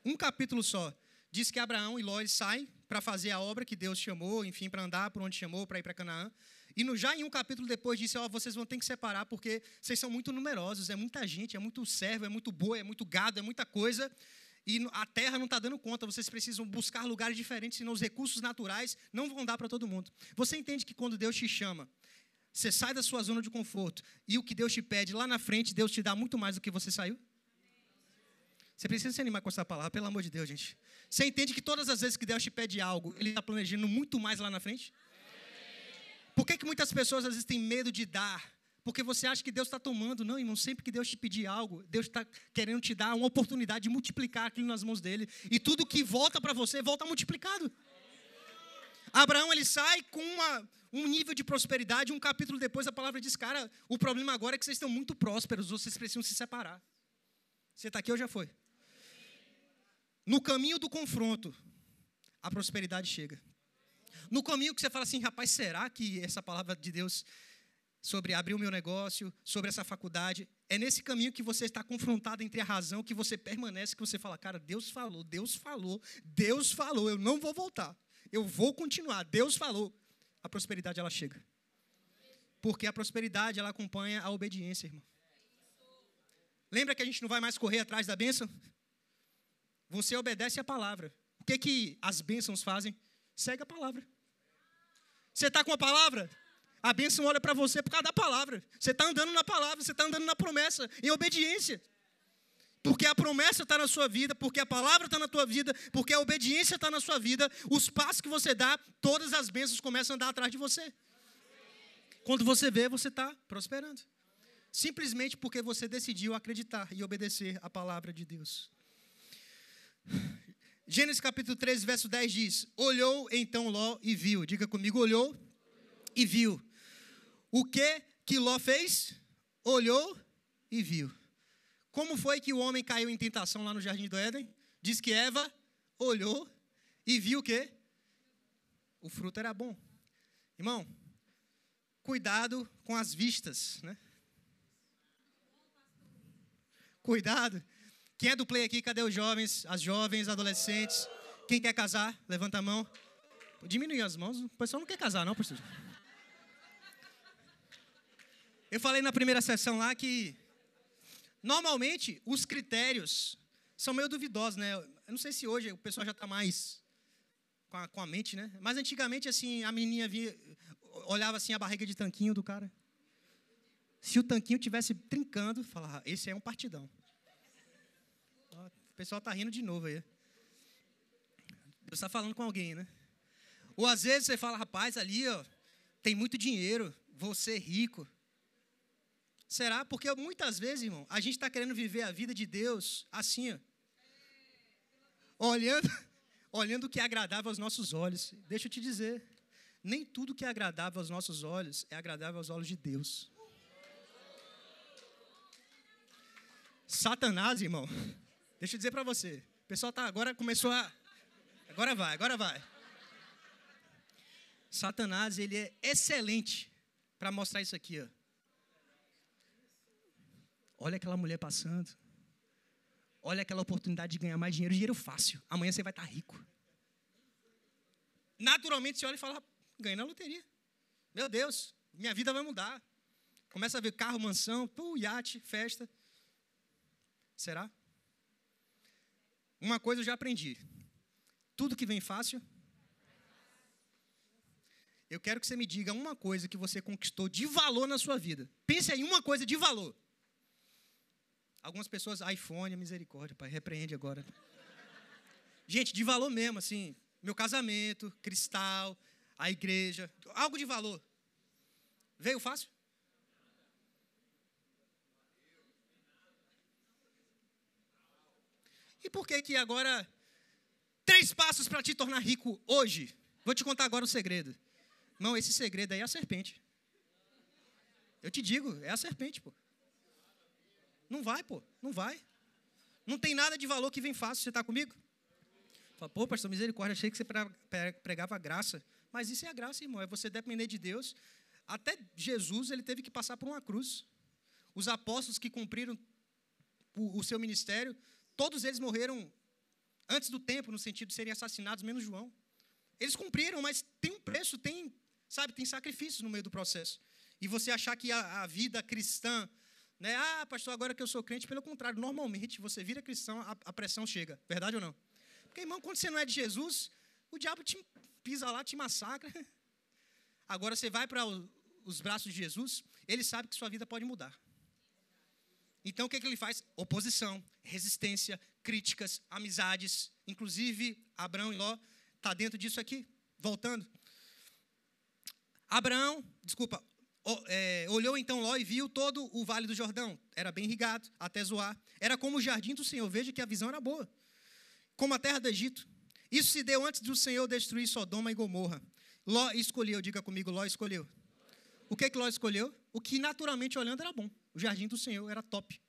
[0.05, 0.97] Um capítulo só.
[1.31, 4.83] Diz que Abraão e Ló saem para fazer a obra que Deus chamou, enfim, para
[4.83, 6.31] andar por onde chamou, para ir para Canaã.
[6.77, 9.27] E no, já em um capítulo depois disse, ó, oh, vocês vão ter que separar
[9.27, 12.83] porque vocês são muito numerosos, é muita gente, é muito servo, é muito boi, é
[12.83, 14.11] muito gado, é muita coisa.
[14.67, 18.41] E a terra não está dando conta, vocês precisam buscar lugares diferentes, senão os recursos
[18.41, 20.11] naturais não vão dar para todo mundo.
[20.37, 21.89] Você entende que quando Deus te chama,
[22.53, 25.39] você sai da sua zona de conforto e o que Deus te pede lá na
[25.39, 27.19] frente, Deus te dá muito mais do que você saiu?
[28.77, 30.77] Você precisa se animar com essa palavra, pelo amor de Deus, gente.
[31.09, 34.19] Você entende que todas as vezes que Deus te pede algo, Ele está planejando muito
[34.19, 34.93] mais lá na frente?
[36.35, 38.53] Por que, que muitas pessoas às vezes têm medo de dar?
[38.85, 40.25] Porque você acha que Deus está tomando.
[40.25, 43.85] Não, irmão, sempre que Deus te pedir algo, Deus está querendo te dar uma oportunidade
[43.85, 45.29] de multiplicar aquilo nas mãos dele.
[45.51, 47.71] E tudo que volta para você, volta multiplicado.
[49.13, 52.13] Abraão, ele sai com uma, um nível de prosperidade.
[52.13, 55.15] Um capítulo depois, a palavra diz, cara, o problema agora é que vocês estão muito
[55.15, 56.83] prósperos, vocês precisam se separar.
[57.75, 58.49] Você está aqui ou já foi?
[60.27, 61.55] No caminho do confronto,
[62.43, 63.41] a prosperidade chega.
[64.31, 67.25] No caminho que você fala assim, rapaz, será que essa palavra de Deus
[68.03, 72.43] sobre abrir o meu negócio, sobre essa faculdade, é nesse caminho que você está confrontado
[72.43, 76.73] entre a razão, que você permanece, que você fala, cara, Deus falou, Deus falou, Deus
[76.73, 77.97] falou, eu não vou voltar,
[78.33, 79.97] eu vou continuar, Deus falou.
[80.43, 81.41] A prosperidade ela chega.
[82.61, 85.03] Porque a prosperidade ela acompanha a obediência, irmão.
[86.71, 88.49] Lembra que a gente não vai mais correr atrás da bênção?
[89.89, 91.15] Você obedece a palavra.
[91.39, 92.97] O que, que as bênçãos fazem?
[93.37, 94.05] Segue a palavra.
[95.33, 96.29] Você está com a palavra?
[96.83, 98.63] A bênção olha para você por causa da palavra.
[98.79, 101.81] Você está andando na palavra, você está andando na promessa, em obediência.
[102.83, 106.13] Porque a promessa está na sua vida, porque a palavra está na tua vida, porque
[106.13, 110.15] a obediência está na sua vida, os passos que você dá, todas as bênçãos começam
[110.15, 110.93] a andar atrás de você.
[112.25, 114.01] Quando você vê, você está prosperando.
[114.73, 118.69] Simplesmente porque você decidiu acreditar e obedecer a palavra de Deus.
[120.87, 124.45] Gênesis capítulo 13, verso 10 diz: Olhou então Ló e viu.
[124.45, 125.37] Diga comigo, olhou
[126.17, 126.61] e viu.
[127.53, 129.15] O que que Ló fez?
[129.63, 130.19] Olhou
[130.71, 131.13] e viu.
[131.91, 134.49] Como foi que o homem caiu em tentação lá no jardim do Éden?
[134.81, 135.53] Diz que Eva
[135.99, 136.49] olhou
[137.07, 137.71] e viu o quê?
[139.03, 139.77] O fruto era bom.
[140.59, 140.87] Irmão,
[142.03, 143.99] cuidado com as vistas, né?
[147.03, 147.63] Cuidado.
[148.17, 148.81] Quem é do play aqui?
[148.81, 151.07] Cadê os jovens, as jovens, adolescentes?
[151.47, 152.19] Quem quer casar?
[152.27, 152.87] Levanta a mão.
[153.65, 154.41] Diminui as mãos.
[154.41, 155.59] O pessoal não quer casar, não, pastor.
[158.73, 160.35] Eu falei na primeira sessão lá que
[161.43, 163.37] normalmente os critérios
[163.77, 164.73] são meio duvidosos, né?
[164.73, 166.83] Eu não sei se hoje o pessoal já está mais
[167.69, 168.51] com a, com a, mente, né?
[168.63, 170.35] Mas antigamente, assim, a menininha via,
[171.05, 172.73] olhava assim a barriga de tanquinho do cara.
[174.01, 176.89] Se o tanquinho tivesse trincando, falava, esse é um partidão.
[178.53, 180.03] O pessoal está rindo de novo aí.
[181.83, 182.89] Deus está falando com alguém, né?
[183.77, 185.45] Ou às vezes você fala, rapaz, ali, ó,
[186.03, 186.95] tem muito dinheiro,
[187.35, 188.09] ser rico.
[189.53, 189.85] Será?
[189.85, 193.59] Porque muitas vezes, irmão, a gente está querendo viver a vida de Deus assim, ó.
[195.39, 195.91] Olhando,
[196.51, 198.33] olhando o que é agradável aos nossos olhos.
[198.49, 199.23] Deixa eu te dizer,
[199.85, 203.31] nem tudo que é agradável aos nossos olhos é agradável aos olhos de Deus.
[206.87, 207.87] Satanás, irmão,
[208.59, 209.45] deixa eu dizer para você.
[209.65, 210.91] O pessoal tá agora começou a
[211.69, 212.63] Agora vai, agora vai.
[214.71, 216.73] Satanás, ele é excelente
[217.19, 218.22] para mostrar isso aqui, ó.
[220.85, 221.89] Olha aquela mulher passando.
[223.23, 225.41] Olha aquela oportunidade de ganhar mais dinheiro, dinheiro fácil.
[225.49, 226.35] Amanhã você vai estar tá rico.
[228.37, 229.41] Naturalmente você olha e fala:
[229.79, 230.45] ganhei na loteria.
[231.15, 232.83] Meu Deus, minha vida vai mudar.
[233.53, 235.89] Começa a ver carro, mansão, pô, iate, festa.
[237.37, 237.71] Será?
[239.61, 240.59] Uma coisa eu já aprendi.
[241.55, 242.43] Tudo que vem fácil.
[245.09, 248.19] Eu quero que você me diga uma coisa que você conquistou de valor na sua
[248.19, 248.51] vida.
[248.67, 249.95] Pense em uma coisa de valor.
[251.63, 254.27] Algumas pessoas, iPhone, misericórdia, pai, repreende agora.
[255.67, 258.99] Gente, de valor mesmo, assim, meu casamento, cristal,
[259.39, 261.01] a igreja, algo de valor.
[262.19, 262.69] Veio fácil?
[269.05, 270.09] E por que que agora
[271.05, 273.15] três passos para te tornar rico hoje?
[273.45, 274.55] Vou te contar agora o segredo.
[275.19, 276.61] Não, esse segredo aí é a serpente.
[278.23, 279.53] Eu te digo, é a serpente, pô.
[281.13, 282.19] Não vai, pô, não vai.
[283.07, 284.43] Não tem nada de valor que vem fácil.
[284.43, 284.95] Você está comigo?
[285.99, 287.27] Fala, pô, pastor, misericórdia, achei que você
[288.03, 288.83] pregava graça.
[289.13, 291.15] Mas isso é a graça, irmão, é você depender de Deus.
[291.69, 294.07] Até Jesus, ele teve que passar por uma cruz.
[294.75, 295.99] Os apóstolos que cumpriram
[296.95, 297.95] o, seu ministério,
[298.35, 299.31] todos eles morreram
[300.09, 302.33] antes do tempo, no sentido de serem assassinados, menos João.
[302.99, 304.95] Eles cumpriram, mas tem um preço, tem,
[305.29, 306.99] sabe, tem sacrifícios no meio do processo.
[307.39, 309.47] E você achar que a, a vida cristã
[310.03, 310.17] né?
[310.17, 313.73] Ah, pastor, agora que eu sou crente, pelo contrário, normalmente você vira cristão, a, a
[313.73, 314.39] pressão chega.
[314.49, 314.93] Verdade ou não?
[315.45, 316.91] Porque, irmão, quando você não é de Jesus,
[317.31, 317.87] o diabo te
[318.25, 319.31] pisa lá, te massacra.
[320.49, 321.25] Agora você vai para
[321.85, 324.37] os braços de Jesus, ele sabe que sua vida pode mudar.
[325.85, 326.65] Então o que, que ele faz?
[326.75, 330.11] Oposição, resistência, críticas, amizades.
[330.27, 331.79] Inclusive, Abraão e Ló
[332.17, 333.07] está dentro disso aqui.
[333.39, 333.87] Voltando.
[335.69, 336.92] Abraão, desculpa, é,
[337.89, 340.19] olhou então Ló e viu todo o vale do Jordão.
[340.35, 341.79] Era bem irrigado, até zoar.
[342.01, 343.09] Era como o jardim do Senhor.
[343.09, 344.09] Veja que a visão era boa.
[344.97, 345.89] Como a terra do Egito.
[346.31, 348.83] Isso se deu antes do Senhor destruir Sodoma e Gomorra.
[349.27, 351.07] Ló escolheu, diga comigo, Ló escolheu.
[351.89, 352.75] O que, que Ló escolheu?
[352.93, 354.31] O que naturalmente olhando era bom.
[354.55, 355.81] O jardim do Senhor era top.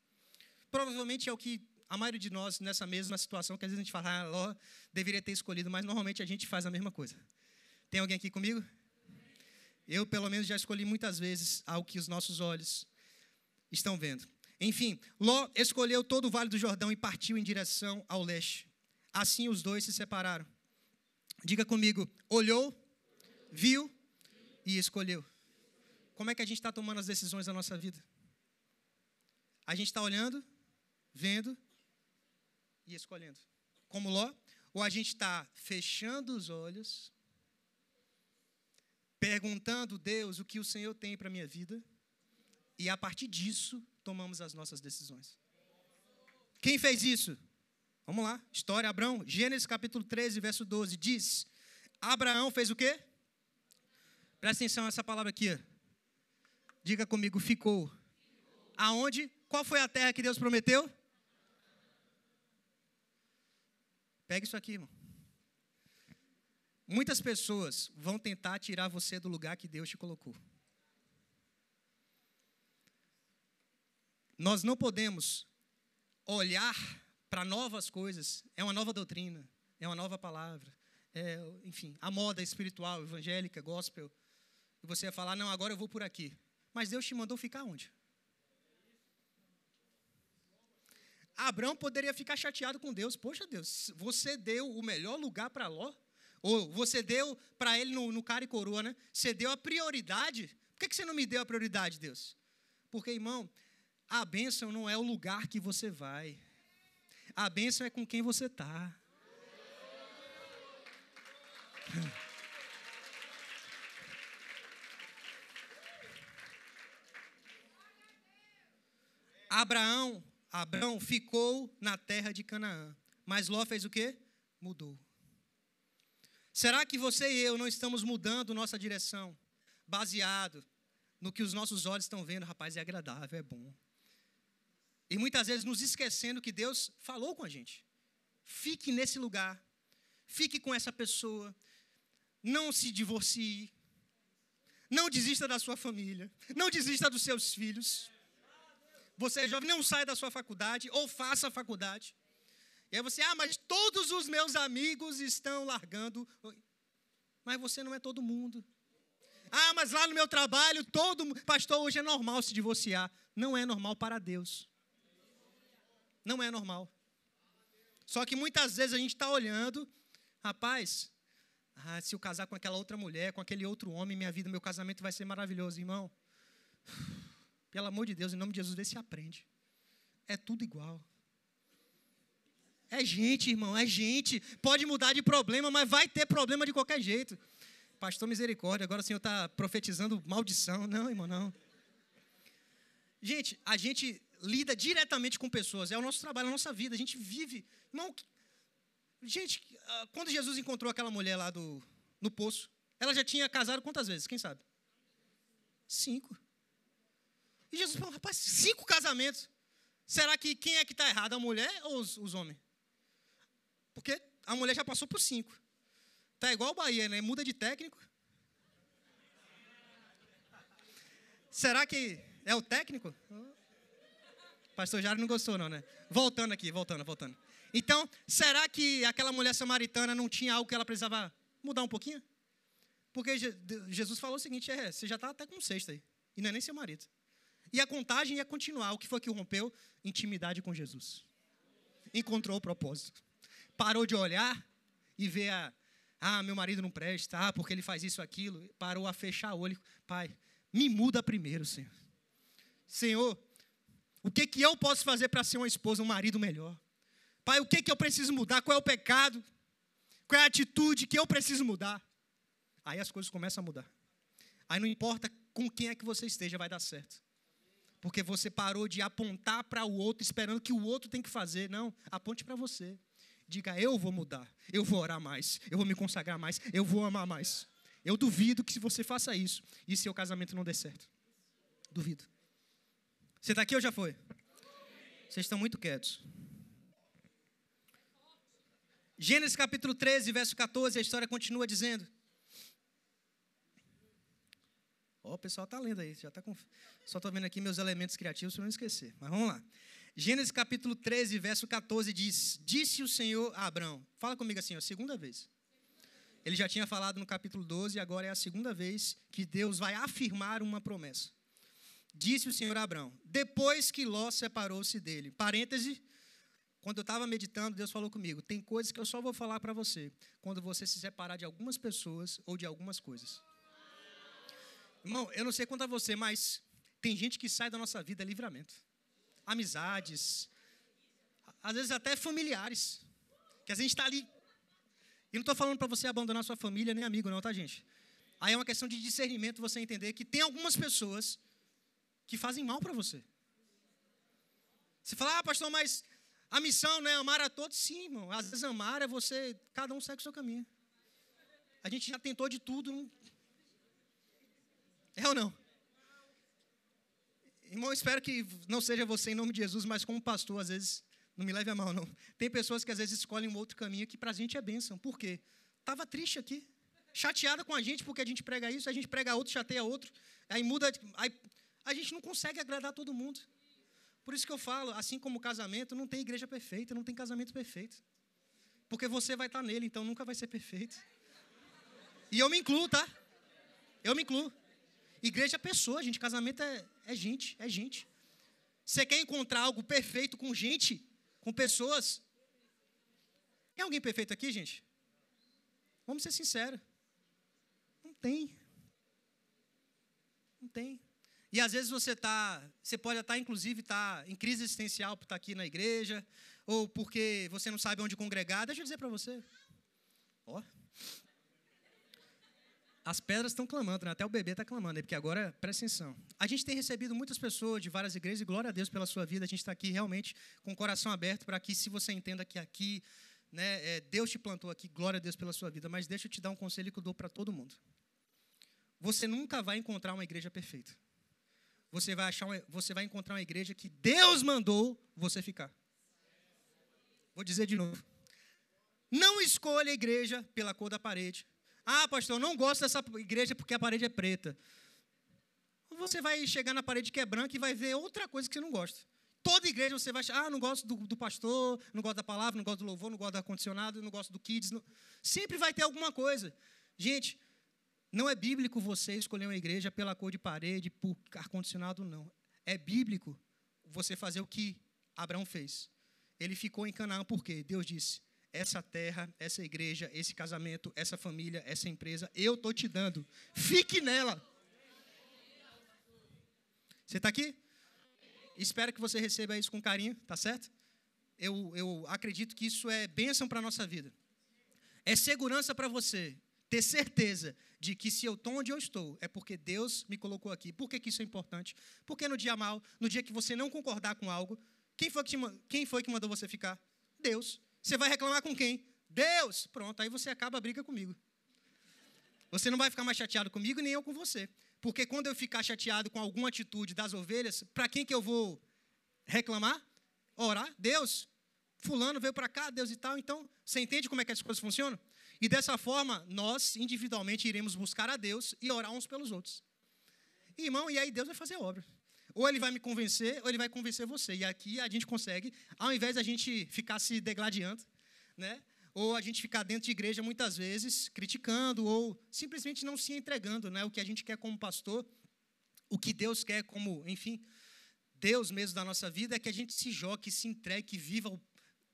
[0.70, 3.84] Provavelmente é o que a maioria de nós, nessa mesma situação, que às vezes a
[3.84, 4.56] gente fala, ah, Ló
[4.92, 7.16] deveria ter escolhido, mas normalmente a gente faz a mesma coisa.
[7.90, 8.64] Tem alguém aqui comigo?
[9.88, 12.88] Eu, pelo menos, já escolhi muitas vezes algo que os nossos olhos
[13.72, 14.28] estão vendo.
[14.60, 18.68] Enfim, Ló escolheu todo o Vale do Jordão e partiu em direção ao leste.
[19.12, 20.46] Assim os dois se separaram.
[21.44, 22.74] Diga comigo, olhou,
[23.52, 23.94] viu
[24.66, 25.26] e escolheu.
[26.16, 28.04] Como é que a gente está tomando as decisões da nossa vida?
[29.66, 30.44] A gente está olhando,
[31.14, 31.58] vendo
[32.88, 33.40] e escolhendo.
[33.88, 34.34] Como Ló?
[34.74, 37.13] Ou a gente está fechando os olhos
[39.24, 41.82] perguntando, Deus, o que o Senhor tem para a minha vida,
[42.78, 45.38] e a partir disso tomamos as nossas decisões.
[46.60, 47.38] Quem fez isso?
[48.06, 51.48] Vamos lá, história Abraão, Gênesis capítulo 13, verso 12, diz:
[52.02, 53.00] Abraão fez o quê?
[54.42, 55.58] Presta atenção nessa palavra aqui.
[56.84, 57.90] Diga comigo, ficou.
[58.76, 59.32] Aonde?
[59.48, 60.92] Qual foi a terra que Deus prometeu?
[64.28, 64.93] Pega isso aqui, irmão.
[66.88, 70.36] Muitas pessoas vão tentar tirar você do lugar que Deus te colocou.
[74.38, 75.48] Nós não podemos
[76.26, 76.76] olhar
[77.30, 79.48] para novas coisas, é uma nova doutrina,
[79.80, 80.72] é uma nova palavra,
[81.14, 84.12] é, enfim, a moda espiritual, evangélica, gospel,
[84.82, 86.38] e você vai falar, não, agora eu vou por aqui.
[86.74, 87.92] Mas Deus te mandou ficar onde?
[91.36, 93.16] Abraão poderia ficar chateado com Deus.
[93.16, 95.94] Poxa, Deus, você deu o melhor lugar para Ló?
[96.44, 98.94] Ou você deu para ele no, no cara e coroa, né?
[99.14, 100.48] Você deu a prioridade.
[100.74, 102.36] Por que, que você não me deu a prioridade, Deus?
[102.92, 103.50] Porque, irmão,
[104.10, 106.38] a bênção não é o lugar que você vai.
[107.34, 108.94] A bênção é com quem você está.
[119.50, 122.94] Abraão, Abraão ficou na terra de Canaã.
[123.26, 124.18] Mas Ló fez o quê?
[124.60, 125.00] Mudou.
[126.54, 129.36] Será que você e eu não estamos mudando nossa direção,
[129.88, 130.64] baseado
[131.20, 132.46] no que os nossos olhos estão vendo?
[132.46, 133.74] Rapaz, é agradável, é bom.
[135.10, 137.84] E muitas vezes nos esquecendo que Deus falou com a gente.
[138.46, 139.60] Fique nesse lugar,
[140.28, 141.56] fique com essa pessoa,
[142.44, 143.74] não se divorcie,
[144.92, 148.12] não desista da sua família, não desista dos seus filhos.
[149.18, 152.16] Você é jovem, não saia da sua faculdade ou faça a faculdade.
[152.94, 156.28] E aí você, ah, mas todos os meus amigos estão largando.
[157.44, 158.64] Mas você não é todo mundo.
[159.52, 163.12] Ah, mas lá no meu trabalho, todo pastor, hoje é normal se divorciar.
[163.36, 164.70] Não é normal para Deus.
[166.24, 166.88] Não é normal.
[168.06, 169.92] Só que muitas vezes a gente está olhando,
[170.44, 171.12] rapaz,
[171.76, 174.62] ah, se eu casar com aquela outra mulher, com aquele outro homem, minha vida, meu
[174.62, 176.12] casamento vai ser maravilhoso, irmão.
[177.72, 179.48] Pelo amor de Deus, em nome de Jesus, vê se aprende.
[180.28, 181.04] É tudo igual.
[182.94, 184.40] É gente, irmão, é gente.
[184.62, 187.36] Pode mudar de problema, mas vai ter problema de qualquer jeito.
[188.00, 190.86] Pastor misericórdia, agora o Senhor está profetizando maldição.
[190.86, 191.52] Não, irmão, não.
[193.20, 195.92] Gente, a gente lida diretamente com pessoas.
[195.92, 196.94] É o nosso trabalho, é a nossa vida.
[196.94, 197.66] A gente vive.
[197.92, 198.14] Irmão,
[199.24, 201.82] gente, ah, quando Jesus encontrou aquela mulher lá do,
[202.22, 204.28] no poço, ela já tinha casado quantas vezes?
[204.28, 204.62] Quem sabe?
[205.88, 206.38] Cinco.
[207.72, 209.50] E Jesus falou, rapaz, cinco casamentos.
[210.06, 212.63] Será que quem é que está errado, a mulher ou os, os homens?
[213.94, 215.58] Porque a mulher já passou por cinco.
[216.40, 217.22] Tá igual o Bahia, né?
[217.22, 217.98] Muda de técnico.
[221.50, 223.14] Será que é o técnico?
[224.76, 225.84] Pastor Jário não gostou, não, né?
[226.10, 227.38] Voltando aqui, voltando, voltando.
[227.74, 232.22] Então, será que aquela mulher samaritana não tinha algo que ela precisava mudar um pouquinho?
[233.14, 236.02] Porque Jesus falou o seguinte: é, você já está até com sexta aí.
[236.36, 237.06] E não é nem seu marido.
[237.72, 238.92] E a contagem ia continuar.
[238.92, 239.72] O que foi que rompeu?
[240.04, 241.24] Intimidade com Jesus.
[242.14, 243.23] Encontrou o propósito.
[243.76, 244.66] Parou de olhar
[245.18, 245.74] e ver a.
[246.20, 248.74] Ah, meu marido não presta, ah, porque ele faz isso, aquilo.
[248.80, 249.78] Parou a fechar o olho.
[250.08, 250.34] Pai,
[250.72, 251.92] me muda primeiro, Senhor.
[252.88, 253.38] Senhor,
[254.24, 256.80] o que, que eu posso fazer para ser uma esposa, um marido melhor?
[257.44, 258.62] Pai, o que, que eu preciso mudar?
[258.62, 259.44] Qual é o pecado?
[260.28, 262.02] Qual é a atitude que eu preciso mudar?
[262.86, 263.92] Aí as coisas começam a mudar.
[264.70, 267.22] Aí não importa com quem é que você esteja, vai dar certo.
[268.00, 271.70] Porque você parou de apontar para o outro, esperando que o outro tem que fazer.
[271.70, 272.98] Não, aponte para você.
[273.54, 277.06] Diga, eu vou mudar, eu vou orar mais, eu vou me consagrar mais, eu vou
[277.06, 277.68] amar mais.
[278.04, 281.08] Eu duvido que se você faça isso e seu casamento não der certo.
[281.92, 282.26] Duvido.
[283.40, 284.16] Você está aqui ou já foi?
[285.30, 286.20] Vocês estão muito quietos.
[289.20, 292.08] Gênesis capítulo 13, verso 14, a história continua dizendo:
[295.24, 296.58] Ó, oh, o pessoal está lendo aí, já está com.
[297.06, 299.14] Só estou vendo aqui meus elementos criativos para não esquecer.
[299.20, 299.64] Mas vamos lá.
[300.16, 304.06] Gênesis capítulo 13, verso 14 diz: Disse o Senhor a Abraão.
[304.20, 305.50] Fala comigo assim, ó, segunda vez.
[306.46, 309.80] Ele já tinha falado no capítulo 12 e agora é a segunda vez que Deus
[309.80, 311.32] vai afirmar uma promessa.
[312.14, 315.32] Disse o Senhor a Abraão, depois que Ló separou-se dele.
[315.32, 316.00] Parêntese,
[316.80, 319.74] quando eu estava meditando, Deus falou comigo: tem coisas que eu só vou falar para
[319.74, 323.42] você quando você se separar de algumas pessoas ou de algumas coisas.
[325.04, 326.62] Irmão, eu não sei quanto a você, mas
[327.02, 328.76] tem gente que sai da nossa vida livramento.
[329.46, 330.50] Amizades,
[331.62, 333.02] às vezes até familiares,
[333.66, 334.28] que a gente está ali.
[335.32, 337.86] E não estou falando para você abandonar sua família nem amigo, não, tá, gente?
[338.40, 341.40] Aí é uma questão de discernimento você entender que tem algumas pessoas
[342.28, 343.24] que fazem mal para você.
[345.04, 346.06] Você fala, ah, pastor, mas
[346.52, 347.78] a missão não é amar a todos?
[347.78, 348.32] Sim, irmão.
[348.32, 350.66] Às vezes amar é você, cada um segue o seu caminho.
[351.84, 353.10] A gente já tentou de tudo,
[355.16, 355.54] é ou não?
[357.74, 361.04] Irmão, espero que não seja você em nome de Jesus, mas como pastor, às vezes,
[361.36, 362.08] não me leve a mal, não.
[362.38, 364.96] Tem pessoas que às vezes escolhem um outro caminho que para a gente é bênção.
[364.96, 365.40] Por quê?
[365.80, 366.68] Estava triste aqui,
[367.12, 370.12] chateada com a gente porque a gente prega isso, a gente prega outro, chateia outro,
[370.48, 371.34] aí muda, aí
[371.84, 373.40] a gente não consegue agradar todo mundo.
[374.24, 377.52] Por isso que eu falo, assim como casamento, não tem igreja perfeita, não tem casamento
[377.52, 377.98] perfeito.
[378.88, 380.96] Porque você vai estar nele, então nunca vai ser perfeito.
[382.32, 383.04] E eu me incluo, tá?
[384.04, 384.54] Eu me incluo.
[385.24, 386.20] Igreja é pessoa, gente.
[386.20, 388.08] Casamento é, é gente, é gente.
[388.86, 391.06] Você quer encontrar algo perfeito com gente?
[391.44, 392.22] com pessoas.
[393.76, 394.84] Tem alguém perfeito aqui, gente?
[396.08, 396.80] Vamos ser sinceros.
[398.04, 398.56] Não tem.
[400.62, 401.00] Não tem.
[401.52, 405.26] E às vezes você tá, você pode estar inclusive estar tá em crise existencial por
[405.26, 406.26] estar tá aqui na igreja,
[406.66, 408.66] ou porque você não sabe onde congregar.
[408.66, 409.44] Deixa eu dizer para você.
[410.46, 410.64] Ó.
[413.06, 414.12] As pedras estão clamando, né?
[414.12, 416.16] até o bebê está clamando, porque agora, presta atenção.
[416.40, 419.26] A gente tem recebido muitas pessoas de várias igrejas, e glória a Deus pela sua
[419.26, 419.44] vida.
[419.44, 422.58] A gente está aqui realmente com o coração aberto para que, se você entenda que
[422.58, 423.04] aqui,
[423.52, 425.90] né, é, Deus te plantou aqui, glória a Deus pela sua vida.
[425.90, 427.76] Mas deixa eu te dar um conselho que eu dou para todo mundo.
[429.02, 430.96] Você nunca vai encontrar uma igreja perfeita.
[431.92, 435.70] Você vai, achar uma, você vai encontrar uma igreja que Deus mandou você ficar.
[437.36, 438.02] Vou dizer de novo.
[439.12, 441.46] Não escolha a igreja pela cor da parede.
[441.86, 444.58] Ah, pastor, eu não gosto dessa igreja porque a parede é preta.
[445.98, 448.62] Você vai chegar na parede que é branca e vai ver outra coisa que você
[448.62, 449.00] não gosta.
[449.44, 452.58] Toda igreja você vai achar, ah, não gosto do, do pastor, não gosto da palavra,
[452.58, 454.72] não gosto do louvor, não gosto do ar-condicionado, não gosto do kids.
[454.72, 454.82] Não...
[455.22, 456.54] Sempre vai ter alguma coisa.
[456.98, 457.38] Gente,
[458.12, 462.32] não é bíblico você escolher uma igreja pela cor de parede, por ar-condicionado, não.
[462.66, 463.38] É bíblico
[463.84, 464.78] você fazer o que
[465.16, 465.90] Abraão fez.
[466.40, 468.22] Ele ficou em Canaã porque Deus disse:
[468.54, 473.26] essa terra, essa igreja, esse casamento, essa família, essa empresa, eu estou te dando.
[473.54, 474.42] Fique nela.
[477.06, 477.56] Você está aqui?
[478.58, 480.72] Espero que você receba isso com carinho, tá certo?
[481.38, 484.14] Eu, eu acredito que isso é bênção para a nossa vida.
[485.06, 486.38] É segurança para você
[486.70, 490.52] ter certeza de que se eu estou onde eu estou, é porque Deus me colocou
[490.52, 490.72] aqui.
[490.72, 491.76] Por que, que isso é importante?
[492.06, 494.58] Porque no dia mal, no dia que você não concordar com algo,
[494.96, 496.80] quem foi que, te, quem foi que mandou você ficar?
[497.20, 497.60] Deus.
[497.84, 498.84] Você vai reclamar com quem?
[499.10, 499.68] Deus.
[499.68, 501.14] Pronto, aí você acaba a briga comigo.
[502.50, 504.50] Você não vai ficar mais chateado comigo, nem eu com você.
[504.80, 508.62] Porque quando eu ficar chateado com alguma atitude das ovelhas, para quem que eu vou
[509.26, 509.86] reclamar?
[510.38, 510.74] Orar?
[510.80, 511.28] Deus.
[511.78, 513.18] Fulano veio para cá, Deus e tal.
[513.18, 514.98] Então, você entende como é que as coisas funcionam?
[515.42, 519.62] E dessa forma, nós individualmente iremos buscar a Deus e orar uns pelos outros.
[520.58, 521.84] Irmão, e aí Deus vai fazer a obra.
[522.34, 524.36] Ou ele vai me convencer, ou ele vai convencer você.
[524.36, 527.84] E aqui a gente consegue, ao invés de a gente ficar se degladiando,
[528.36, 528.62] né?
[528.96, 533.72] ou a gente ficar dentro de igreja muitas vezes criticando, ou simplesmente não se entregando,
[533.72, 533.84] né?
[533.84, 535.06] o que a gente quer como pastor,
[535.90, 537.44] o que Deus quer como, enfim,
[538.16, 541.30] Deus mesmo da nossa vida é que a gente se jogue, se entregue, viva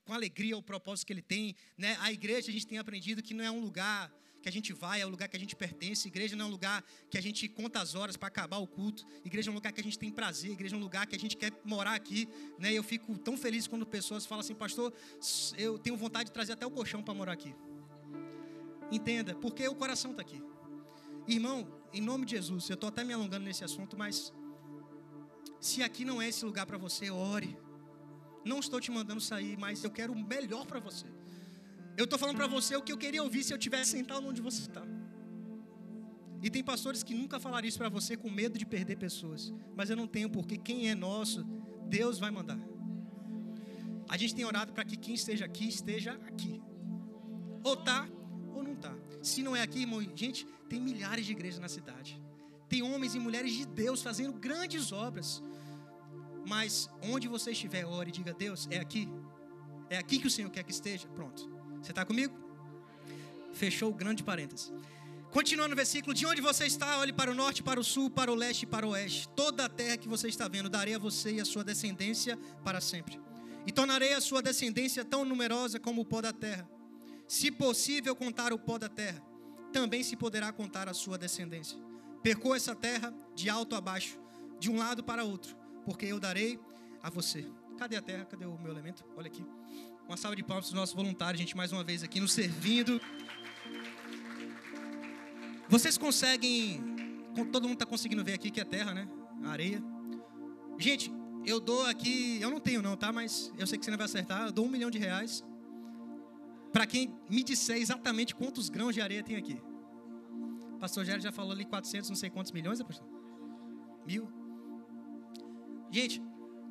[0.04, 1.56] com alegria o propósito que Ele tem.
[1.78, 1.98] Né?
[2.02, 5.02] A igreja, a gente tem aprendido que não é um lugar que a gente vai,
[5.02, 6.08] é o lugar que a gente pertence.
[6.08, 9.06] Igreja não é um lugar que a gente conta as horas para acabar o culto.
[9.26, 10.52] Igreja é um lugar que a gente tem prazer.
[10.52, 12.28] Igreja é um lugar que a gente quer morar aqui.
[12.58, 12.74] Né?
[12.74, 14.94] Eu fico tão feliz quando pessoas falam assim, pastor,
[15.58, 17.54] eu tenho vontade de trazer até o colchão para morar aqui.
[18.92, 20.42] Entenda, porque o coração está aqui.
[21.28, 24.34] Irmão, em nome de Jesus, eu estou até me alongando nesse assunto, mas
[25.60, 27.58] se aqui não é esse lugar para você, ore.
[28.46, 31.06] Não estou te mandando sair, mas eu quero o melhor para você.
[31.98, 34.42] Eu estou falando para você o que eu queria ouvir se eu tivesse sentado onde
[34.42, 34.84] você está.
[36.42, 39.54] E tem pastores que nunca falaram isso para você com medo de perder pessoas.
[39.76, 41.44] Mas eu não tenho, porque quem é nosso,
[41.88, 42.60] Deus vai mandar.
[44.08, 46.62] A gente tem orado para que quem esteja aqui, esteja aqui.
[47.64, 48.08] Ou tá,
[48.56, 48.96] ou não tá.
[49.22, 52.20] Se não é aqui, irmão, gente, tem milhares de igrejas na cidade.
[52.70, 55.44] Tem homens e mulheres de Deus fazendo grandes obras.
[56.48, 59.10] Mas onde você estiver, ore e diga: Deus, é aqui.
[59.90, 61.08] É aqui que o Senhor quer que esteja.
[61.10, 61.59] Pronto.
[61.82, 62.34] Você está comigo?
[63.54, 64.72] Fechou o grande parênteses.
[65.32, 68.32] Continuando no versículo: De onde você está, olhe para o norte, para o sul, para
[68.32, 69.28] o leste e para o oeste.
[69.30, 72.82] Toda a terra que você está vendo, darei a você e a sua descendência para
[72.82, 73.20] sempre.
[73.66, 76.68] E tornarei a sua descendência tão numerosa como o pó da terra.
[77.28, 79.22] Se possível contar o pó da terra,
[79.72, 81.78] também se poderá contar a sua descendência.
[82.24, 84.20] Percoa essa terra de alto a baixo,
[84.60, 86.60] de um lado para outro, porque eu darei
[87.04, 87.46] a você.
[87.78, 88.26] Cadê a terra?
[88.26, 89.06] Cadê o meu elemento?
[89.16, 89.46] Olha aqui.
[90.10, 93.00] Uma salva de palmas para os nossos voluntários, gente, mais uma vez aqui nos servindo.
[95.68, 96.82] Vocês conseguem.
[97.52, 99.08] Todo mundo está conseguindo ver aqui que é terra, né?
[99.44, 99.80] A areia.
[100.80, 101.12] Gente,
[101.46, 102.42] eu dou aqui.
[102.42, 103.14] Eu não tenho, não, tá?
[103.14, 104.48] Mas eu sei que você não vai acertar.
[104.48, 105.46] Eu dou um milhão de reais.
[106.74, 109.62] Para quem me disser exatamente quantos grãos de areia tem aqui.
[110.80, 113.08] pastor Gério já falou ali 400, não sei quantos milhões, é, pastor?
[114.08, 114.28] Mil.
[115.92, 116.20] Gente,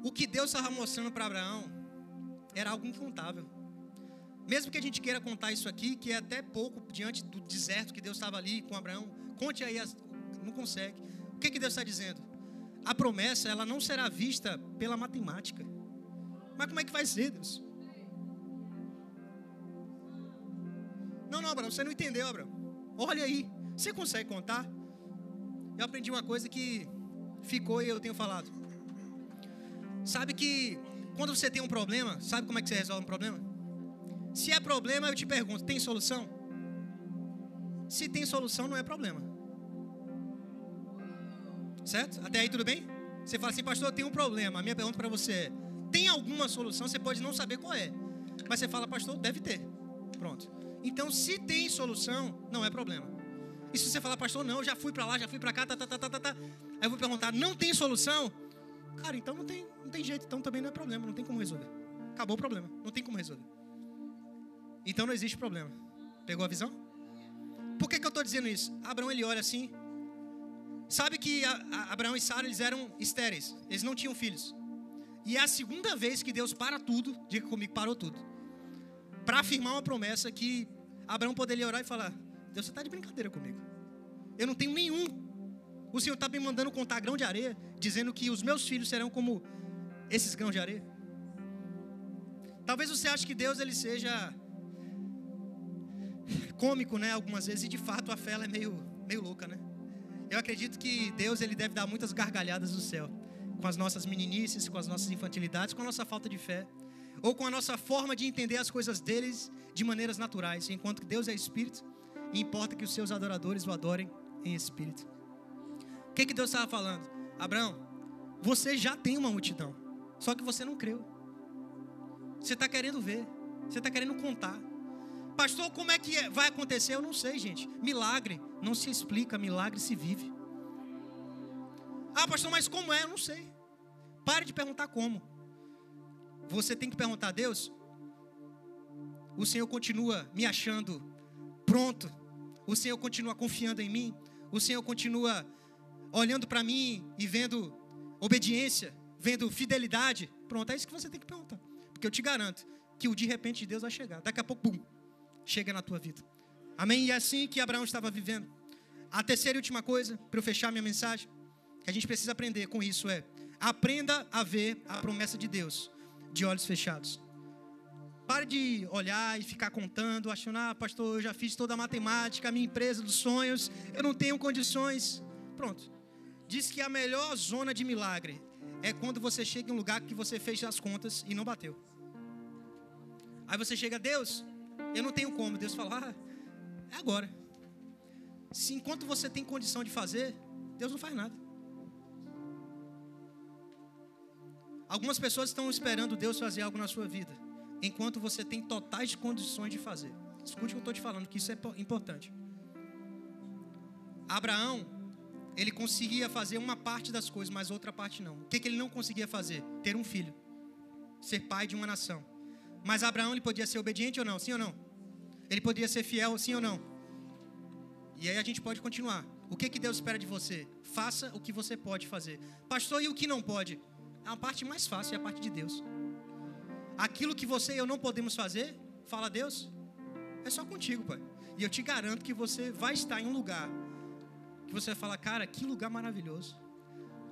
[0.03, 1.78] o que Deus estava mostrando para Abraão
[2.55, 3.49] era algo incontável.
[4.47, 7.93] Mesmo que a gente queira contar isso aqui, que é até pouco diante do deserto
[7.93, 9.07] que Deus estava ali com Abraão,
[9.39, 9.79] conte aí,
[10.43, 11.01] não consegue.
[11.35, 12.21] O que, que Deus está dizendo?
[12.85, 15.65] A promessa, ela não será vista pela matemática.
[16.57, 17.63] Mas como é que vai ser, Deus?
[21.31, 22.51] Não, não, Abraão, você não entendeu, Abraão.
[22.97, 23.47] Olha aí,
[23.77, 24.67] você consegue contar?
[25.77, 26.89] Eu aprendi uma coisa que
[27.43, 28.51] ficou e eu tenho falado.
[30.05, 30.79] Sabe que
[31.19, 33.41] quando você tem um problema, sabe como é que você resolve um problema?
[34.33, 36.29] Se é problema, eu te pergunto, tem solução?
[37.89, 39.21] Se tem solução, não é problema.
[41.85, 42.21] Certo?
[42.25, 42.87] Até aí tudo bem?
[43.25, 44.61] Você fala assim, pastor, eu tenho um problema.
[44.61, 45.53] A minha pergunta para você é:
[45.91, 46.87] tem alguma solução?
[46.87, 47.93] Você pode não saber qual é.
[48.49, 49.61] Mas você fala, pastor, deve ter.
[50.19, 50.49] Pronto.
[50.85, 53.11] Então, se tem solução, não é problema.
[53.73, 55.77] E se você falar, pastor, não, já fui para lá, já fui para cá, tá,
[55.77, 56.31] tá, tá, tá, tá, tá.
[56.31, 58.31] Aí eu vou perguntar, não tem solução?
[59.03, 61.39] Cara, então não tem, não tem jeito, então também não é problema, não tem como
[61.39, 61.69] resolver.
[62.13, 63.45] Acabou o problema, não tem como resolver.
[64.85, 65.71] Então não existe problema.
[66.27, 66.73] Pegou a visão?
[67.79, 68.77] Por que, que eu estou dizendo isso?
[68.85, 69.71] Abraão ele olha assim.
[70.89, 74.55] Sabe que a, a Abraão e Sara eles eram estéreis, eles não tinham filhos.
[75.25, 78.19] E é a segunda vez que Deus para tudo, diga comigo, parou tudo.
[79.27, 80.67] Para afirmar uma promessa que
[81.07, 82.11] Abraão poderia orar e falar:
[82.53, 83.61] Deus, você está de brincadeira comigo.
[84.39, 85.28] Eu não tenho nenhum.
[85.93, 89.09] O Senhor está me mandando contar grão de areia, dizendo que os meus filhos serão
[89.09, 89.43] como
[90.11, 90.85] esses grãos de areia.
[92.67, 94.35] Talvez você ache que Deus ele seja
[96.59, 98.77] cômico, né, algumas vezes, e de fato a fé é meio,
[99.07, 99.59] meio louca, né?
[100.29, 103.09] Eu acredito que Deus ele deve dar muitas gargalhadas do céu,
[103.61, 106.67] com as nossas meninices, com as nossas infantilidades, com a nossa falta de fé,
[107.23, 111.07] ou com a nossa forma de entender as coisas deles de maneiras naturais, enquanto que
[111.07, 111.83] Deus é espírito,
[112.33, 114.11] e importa que os seus adoradores o adorem
[114.45, 115.07] em espírito.
[116.19, 117.09] Que, que Deus estava falando?
[117.39, 117.79] Abraão,
[118.43, 119.73] você já tem uma multidão,
[120.19, 121.01] só que você não creu.
[122.41, 123.25] Você está querendo ver,
[123.69, 124.59] você está querendo contar.
[125.37, 126.29] Pastor, como é que é?
[126.29, 126.97] vai acontecer?
[126.97, 127.69] Eu não sei, gente.
[127.81, 130.33] Milagre não se explica, milagre se vive.
[132.17, 133.05] Ah, pastor, mas como é?
[133.05, 133.49] Eu não sei.
[134.25, 135.23] Pare de perguntar como.
[136.49, 137.73] Você tem que perguntar a Deus.
[139.37, 141.01] O Senhor continua me achando
[141.65, 142.13] pronto.
[142.67, 144.13] O Senhor continua confiando em mim.
[144.51, 145.47] O Senhor continua
[146.13, 147.75] olhando para mim e vendo
[148.21, 150.31] obediência, vendo fidelidade.
[150.49, 151.59] Pronto, é isso que você tem que perguntar.
[151.93, 152.67] Porque eu te garanto
[152.99, 154.21] que o de repente de Deus vai chegar.
[154.21, 154.79] Daqui a pouco, bum,
[155.45, 156.23] chega na tua vida.
[156.77, 157.07] Amém?
[157.07, 158.49] E é assim que Abraão estava vivendo.
[159.11, 161.29] A terceira e última coisa, para eu fechar minha mensagem,
[161.83, 163.25] que a gente precisa aprender com isso é:
[163.59, 165.91] aprenda a ver a promessa de Deus
[166.33, 167.21] de olhos fechados.
[168.27, 172.49] Pare de olhar e ficar contando, achando, ah, pastor, eu já fiz toda a matemática,
[172.49, 175.23] a minha empresa dos sonhos, eu não tenho condições.
[175.57, 175.91] Pronto.
[176.49, 178.41] Diz que a melhor zona de milagre
[178.83, 181.77] é quando você chega em um lugar que você fez as contas e não bateu.
[183.47, 184.45] Aí você chega, Deus,
[184.95, 185.59] eu não tenho como.
[185.59, 186.15] Deus fala, ah,
[186.91, 187.29] é agora.
[188.51, 190.35] Se enquanto você tem condição de fazer,
[190.79, 191.35] Deus não faz nada.
[194.89, 197.37] Algumas pessoas estão esperando Deus fazer algo na sua vida,
[197.83, 200.13] enquanto você tem totais condições de fazer.
[200.43, 202.33] Escute o que eu estou te falando, que isso é importante.
[204.27, 204.87] Abraão,
[205.57, 208.39] ele conseguia fazer uma parte das coisas, mas outra parte não.
[208.41, 209.63] O que, que ele não conseguia fazer?
[209.83, 210.35] Ter um filho,
[211.21, 212.25] ser pai de uma nação.
[212.85, 214.39] Mas Abraão ele podia ser obediente ou não?
[214.39, 214.75] Sim ou não?
[215.51, 216.81] Ele podia ser fiel, sim ou não?
[218.17, 219.25] E aí a gente pode continuar.
[219.51, 220.67] O que, que Deus espera de você?
[220.83, 222.39] Faça o que você pode fazer.
[222.69, 223.81] Pastor, e o que não pode?
[224.25, 225.83] A parte mais fácil é a parte de Deus.
[226.97, 228.77] Aquilo que você e eu não podemos fazer,
[229.07, 229.71] fala Deus,
[230.45, 231.21] é só contigo, pai.
[231.57, 233.69] E eu te garanto que você vai estar em um lugar
[234.69, 236.57] que você vai falar, cara, que lugar maravilhoso.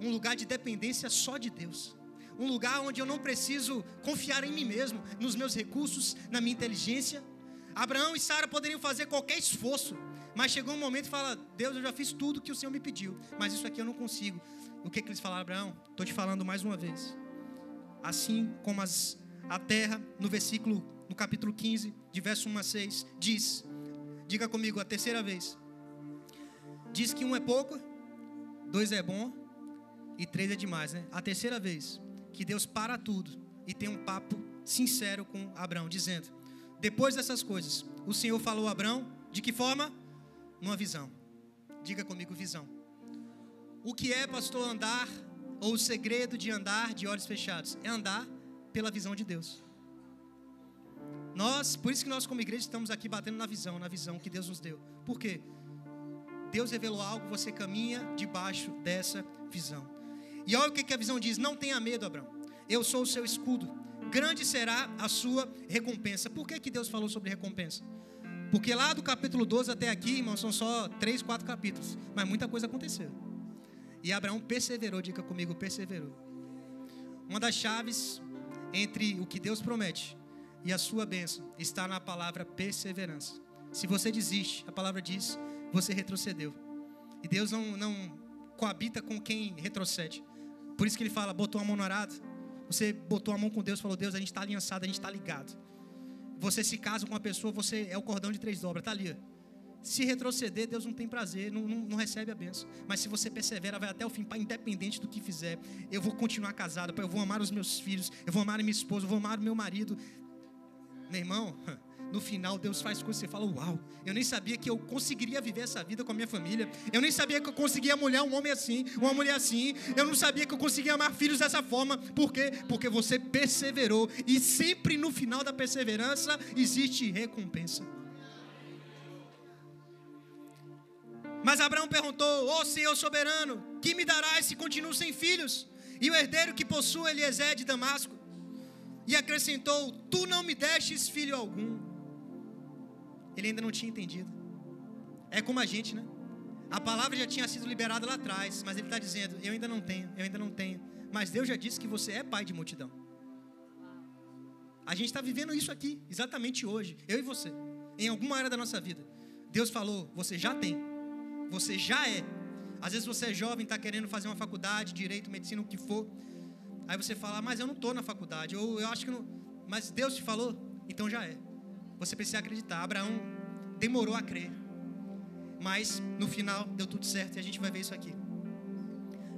[0.01, 1.97] Um lugar de dependência só de Deus
[2.39, 6.53] um lugar onde eu não preciso confiar em mim mesmo, nos meus recursos, na minha
[6.53, 7.23] inteligência.
[7.75, 9.97] Abraão e Sara poderiam fazer qualquer esforço,
[10.35, 12.81] mas chegou um momento e fala: Deus, eu já fiz tudo que o Senhor me
[12.81, 14.41] pediu, mas isso aqui eu não consigo.
[14.85, 15.77] O que, que eles falaram, Abraão?
[15.91, 17.17] Estou te falando mais uma vez.
[18.03, 19.19] Assim como as,
[19.49, 23.65] a terra, no versículo, no capítulo 15, de verso 1 a 6, diz:
[24.27, 25.59] Diga comigo a terceira vez.
[26.97, 27.79] Diz que um é pouco,
[28.71, 29.31] dois é bom
[30.17, 31.07] e três é demais, né?
[31.13, 32.01] A terceira vez
[32.33, 36.29] que Deus para tudo e tem um papo sincero com Abraão, dizendo:
[36.81, 39.93] Depois dessas coisas, o Senhor falou a Abraão, de que forma?
[40.59, 41.13] Numa visão.
[41.85, 42.67] Diga comigo, visão.
[43.85, 45.07] O que é, pastor, andar,
[45.61, 47.77] ou o segredo de andar de olhos fechados?
[47.85, 48.27] É andar
[48.73, 49.63] pela visão de Deus.
[51.35, 54.31] Nós, por isso que nós como igreja estamos aqui batendo na visão, na visão que
[54.31, 54.81] Deus nos deu.
[55.05, 55.43] Por quê?
[56.51, 59.87] Deus revelou algo, você caminha debaixo dessa visão.
[60.47, 62.29] E olha o que a visão diz: não tenha medo, Abraão.
[62.69, 63.71] Eu sou o seu escudo.
[64.11, 66.31] Grande será a sua recompensa.
[66.31, 67.85] Por que, que Deus falou sobre recompensa?
[68.51, 71.99] Porque lá do capítulo 12 até aqui, irmão, são só três, quatro capítulos.
[72.15, 73.11] Mas muita coisa aconteceu.
[74.03, 76.17] E Abraão perseverou, diga comigo, perseverou.
[77.29, 78.23] Uma das chaves
[78.73, 80.17] entre o que Deus promete
[80.65, 83.35] e a sua bênção está na palavra perseverança.
[83.73, 85.39] Se você desiste, a palavra diz,
[85.77, 86.55] você retrocedeu.
[87.23, 87.93] E Deus não, não
[88.57, 90.25] coabita com quem retrocede.
[90.77, 92.15] Por isso que ele fala, botou a mão no arado,
[92.67, 95.11] Você botou a mão com Deus, falou: Deus, a gente está aliançado, a gente está
[95.11, 95.57] ligado.
[96.39, 99.17] Você se casa com uma pessoa, você é o cordão de três dobras, tá ali.
[99.83, 102.69] Se retroceder, Deus não tem prazer, não, não, não recebe a benção.
[102.89, 105.59] Mas se você persevera, vai até o fim, pai, independente do que fizer,
[105.93, 108.71] eu vou continuar casado, pai, eu vou amar os meus filhos, eu vou amar minha
[108.71, 109.97] esposa, eu vou amar o meu marido.
[111.09, 111.57] Meu irmão,
[112.13, 115.63] no final Deus faz coisas você fala: Uau, eu nem sabia que eu conseguiria viver
[115.63, 116.69] essa vida com a minha família.
[116.93, 119.75] Eu nem sabia que eu conseguia mulher um homem assim, uma mulher assim.
[119.97, 121.99] Eu não sabia que eu conseguia amar filhos dessa forma.
[121.99, 122.53] Por quê?
[122.69, 124.09] Porque você perseverou.
[124.27, 127.85] E sempre no final da perseverança existe recompensa.
[131.45, 135.69] Mas Abraão perguntou: Ô oh, Senhor soberano, que me darás se continuo sem filhos?
[136.01, 138.15] E o herdeiro que possui Eliezer de Damasco?
[139.07, 141.86] E acrescentou: Tu não me destes filho algum.
[143.37, 144.31] Ele ainda não tinha entendido.
[145.31, 146.05] É como a gente, né?
[146.71, 149.81] A palavra já tinha sido liberada lá atrás, mas ele está dizendo: Eu ainda não
[149.81, 150.81] tenho, eu ainda não tenho.
[151.13, 152.91] Mas Deus já disse que você é pai de multidão.
[154.85, 157.53] A gente está vivendo isso aqui, exatamente hoje, eu e você,
[157.99, 159.07] em alguma área da nossa vida.
[159.51, 160.77] Deus falou: Você já tem,
[161.51, 162.23] você já é.
[162.81, 166.07] Às vezes você é jovem, está querendo fazer uma faculdade, direito, medicina, o que for.
[166.89, 169.37] Aí você fala: Mas eu não estou na faculdade, ou eu acho que não.
[169.69, 170.57] Mas Deus te falou,
[170.89, 171.37] então já é.
[171.99, 172.83] Você precisa acreditar.
[172.83, 173.21] Abraão
[173.79, 174.51] demorou a crer.
[175.61, 178.15] Mas no final deu tudo certo e a gente vai ver isso aqui.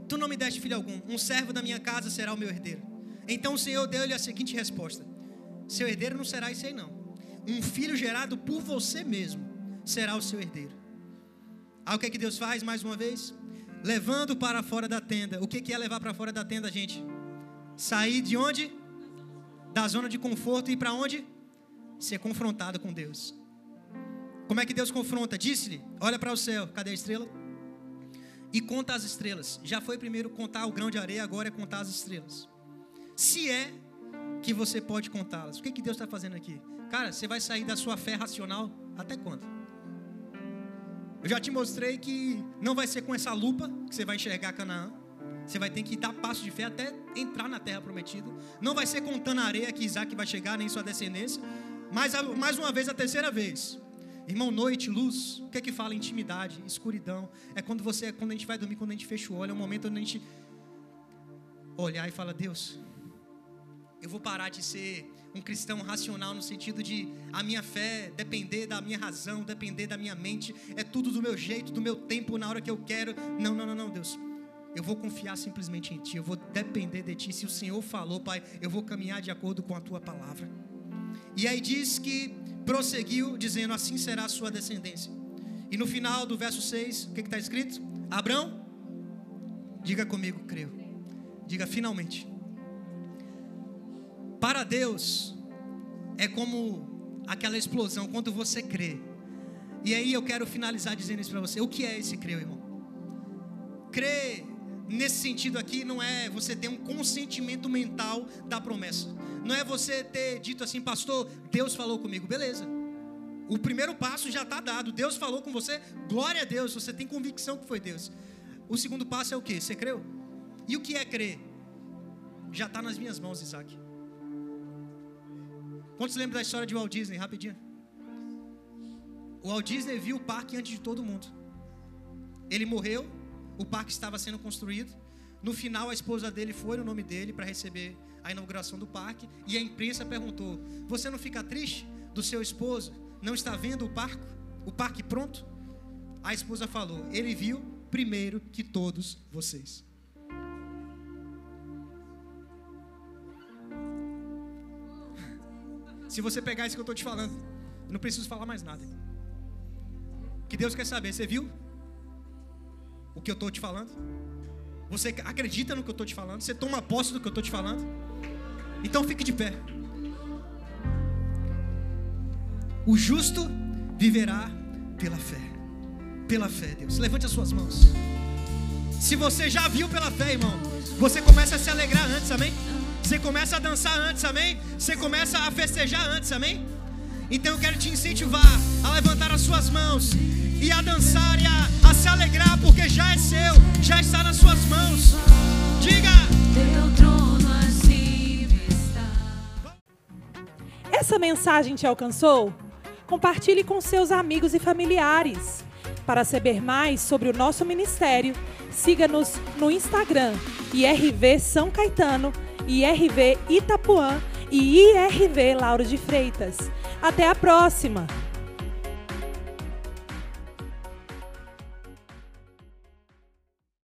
[0.09, 2.83] Tu não me deste filho algum, um servo da minha casa será o meu herdeiro.
[3.29, 5.07] Então o Senhor deu-lhe a seguinte resposta:
[5.69, 6.91] Seu herdeiro não será esse aí, não.
[7.47, 9.47] Um filho gerado por você mesmo
[9.85, 10.75] será o seu herdeiro.
[11.85, 13.35] Aí o que, é que Deus faz mais uma vez?
[13.85, 15.43] Levando para fora da tenda.
[15.43, 17.03] O que, é levar para fora da tenda, gente?
[17.77, 18.73] Sair de onde?
[19.73, 21.25] Da zona de conforto e para onde?
[21.99, 23.35] Ser confrontado com Deus.
[24.47, 25.37] Como é que Deus confronta?
[25.37, 27.29] Disse-lhe: Olha para o céu, cadê a estrela?
[28.53, 29.61] E conta as estrelas.
[29.63, 32.49] Já foi primeiro contar o grão de areia, agora é contar as estrelas.
[33.15, 33.73] Se é
[34.43, 35.59] que você pode contá-las.
[35.59, 36.61] O que, que Deus está fazendo aqui?
[36.91, 39.47] Cara, você vai sair da sua fé racional até quando?
[41.23, 44.53] Eu já te mostrei que não vai ser com essa lupa que você vai enxergar
[44.53, 44.93] Canaã.
[45.47, 48.31] Você vai ter que dar passo de fé até entrar na terra prometida.
[48.61, 51.43] Não vai ser contando a areia que Isaac vai chegar, nem sua descendência.
[51.93, 53.79] Mais, mais uma vez, a terceira vez.
[54.27, 55.95] Irmão, noite, luz, o que é que fala?
[55.95, 57.31] Intimidade, escuridão.
[57.55, 59.55] É quando você, quando a gente vai dormir, quando a gente fecha o olho, é
[59.55, 60.23] um momento onde a gente
[61.79, 62.79] olhar e fala, Deus,
[64.03, 68.67] eu vou parar de ser um cristão racional no sentido de a minha fé depender
[68.67, 72.37] da minha razão, depender da minha mente, é tudo do meu jeito, do meu tempo,
[72.37, 73.15] na hora que eu quero.
[73.41, 74.19] Não, não, não, não, Deus.
[74.77, 77.33] Eu vou confiar simplesmente em Ti, eu vou depender de Ti.
[77.33, 80.68] Se o Senhor falou, Pai, eu vou caminhar de acordo com a Tua palavra.
[81.39, 82.35] E aí diz que
[82.67, 85.13] prosseguiu, dizendo: Assim será a sua descendência.
[85.71, 87.81] E no final do verso 6, o que está escrito?
[88.11, 88.67] Abraão,
[89.85, 90.73] diga comigo, creio.
[91.47, 92.27] Diga finalmente.
[94.41, 95.37] Para Deus,
[96.17, 98.99] é como aquela explosão quando você crê.
[99.85, 101.61] E aí eu quero finalizar dizendo isso para você.
[101.61, 102.59] O que é esse crer, irmão?
[103.93, 104.45] Crer
[104.89, 109.09] nesse sentido aqui não é você ter um consentimento mental da promessa.
[109.45, 112.67] Não é você ter dito assim, pastor, Deus falou comigo, beleza.
[113.49, 114.93] O primeiro passo já está dado.
[114.93, 118.11] Deus falou com você, glória a Deus, você tem convicção que foi Deus.
[118.69, 119.61] O segundo passo é o que?
[119.61, 120.05] Você creu?
[120.67, 121.39] E o que é crer?
[122.53, 123.79] Já está nas minhas mãos, Isaac.
[125.97, 127.17] Quantos lembram da história de Walt Disney?
[127.17, 127.57] Rapidinho.
[129.43, 131.27] O Walt Disney viu o parque antes de todo mundo.
[132.51, 133.07] Ele morreu,
[133.59, 134.91] o parque estava sendo construído.
[135.43, 139.29] No final, a esposa dele foi no nome dele para receber a inauguração do parque
[139.47, 143.89] e a imprensa perguntou: Você não fica triste do seu esposo não está vendo o
[143.89, 144.23] parque,
[144.65, 145.45] o parque pronto?
[146.23, 149.85] A esposa falou: Ele viu primeiro que todos vocês.
[156.09, 157.33] Se você pegar isso que eu estou te falando,
[157.89, 158.85] não preciso falar mais nada.
[160.49, 161.51] Que Deus quer saber, você viu
[163.19, 163.89] o que eu estou te falando?
[164.89, 166.41] Você acredita no que eu estou te falando?
[166.41, 167.85] Você toma posse do que eu estou te falando?
[168.83, 169.53] Então fique de pé.
[172.87, 173.51] O justo
[173.99, 174.49] viverá
[174.97, 175.41] pela fé.
[176.29, 176.99] Pela fé, Deus.
[176.99, 177.89] Levante as suas mãos.
[179.01, 180.57] Se você já viu pela fé, irmão,
[180.99, 182.53] você começa a se alegrar antes, amém?
[183.03, 184.61] Você começa a dançar antes, amém?
[184.79, 186.65] Você começa a festejar antes, amém?
[187.31, 188.47] Então eu quero te incentivar
[188.85, 190.13] a levantar as suas mãos
[190.61, 191.78] e a dançar e a,
[192.09, 195.15] se alegrar, porque já é seu, já está nas suas mãos.
[195.81, 196.09] Diga:
[196.55, 197.39] Teu trono
[200.91, 202.53] Essa mensagem te alcançou?
[203.07, 205.65] Compartilhe com seus amigos e familiares.
[206.05, 208.35] Para saber mais sobre o nosso ministério,
[208.71, 210.35] siga-nos no Instagram
[210.73, 212.33] IRV São Caetano
[212.67, 216.57] IRV Itapuã e IRV Lauro de Freitas.
[217.01, 218.07] Até a próxima!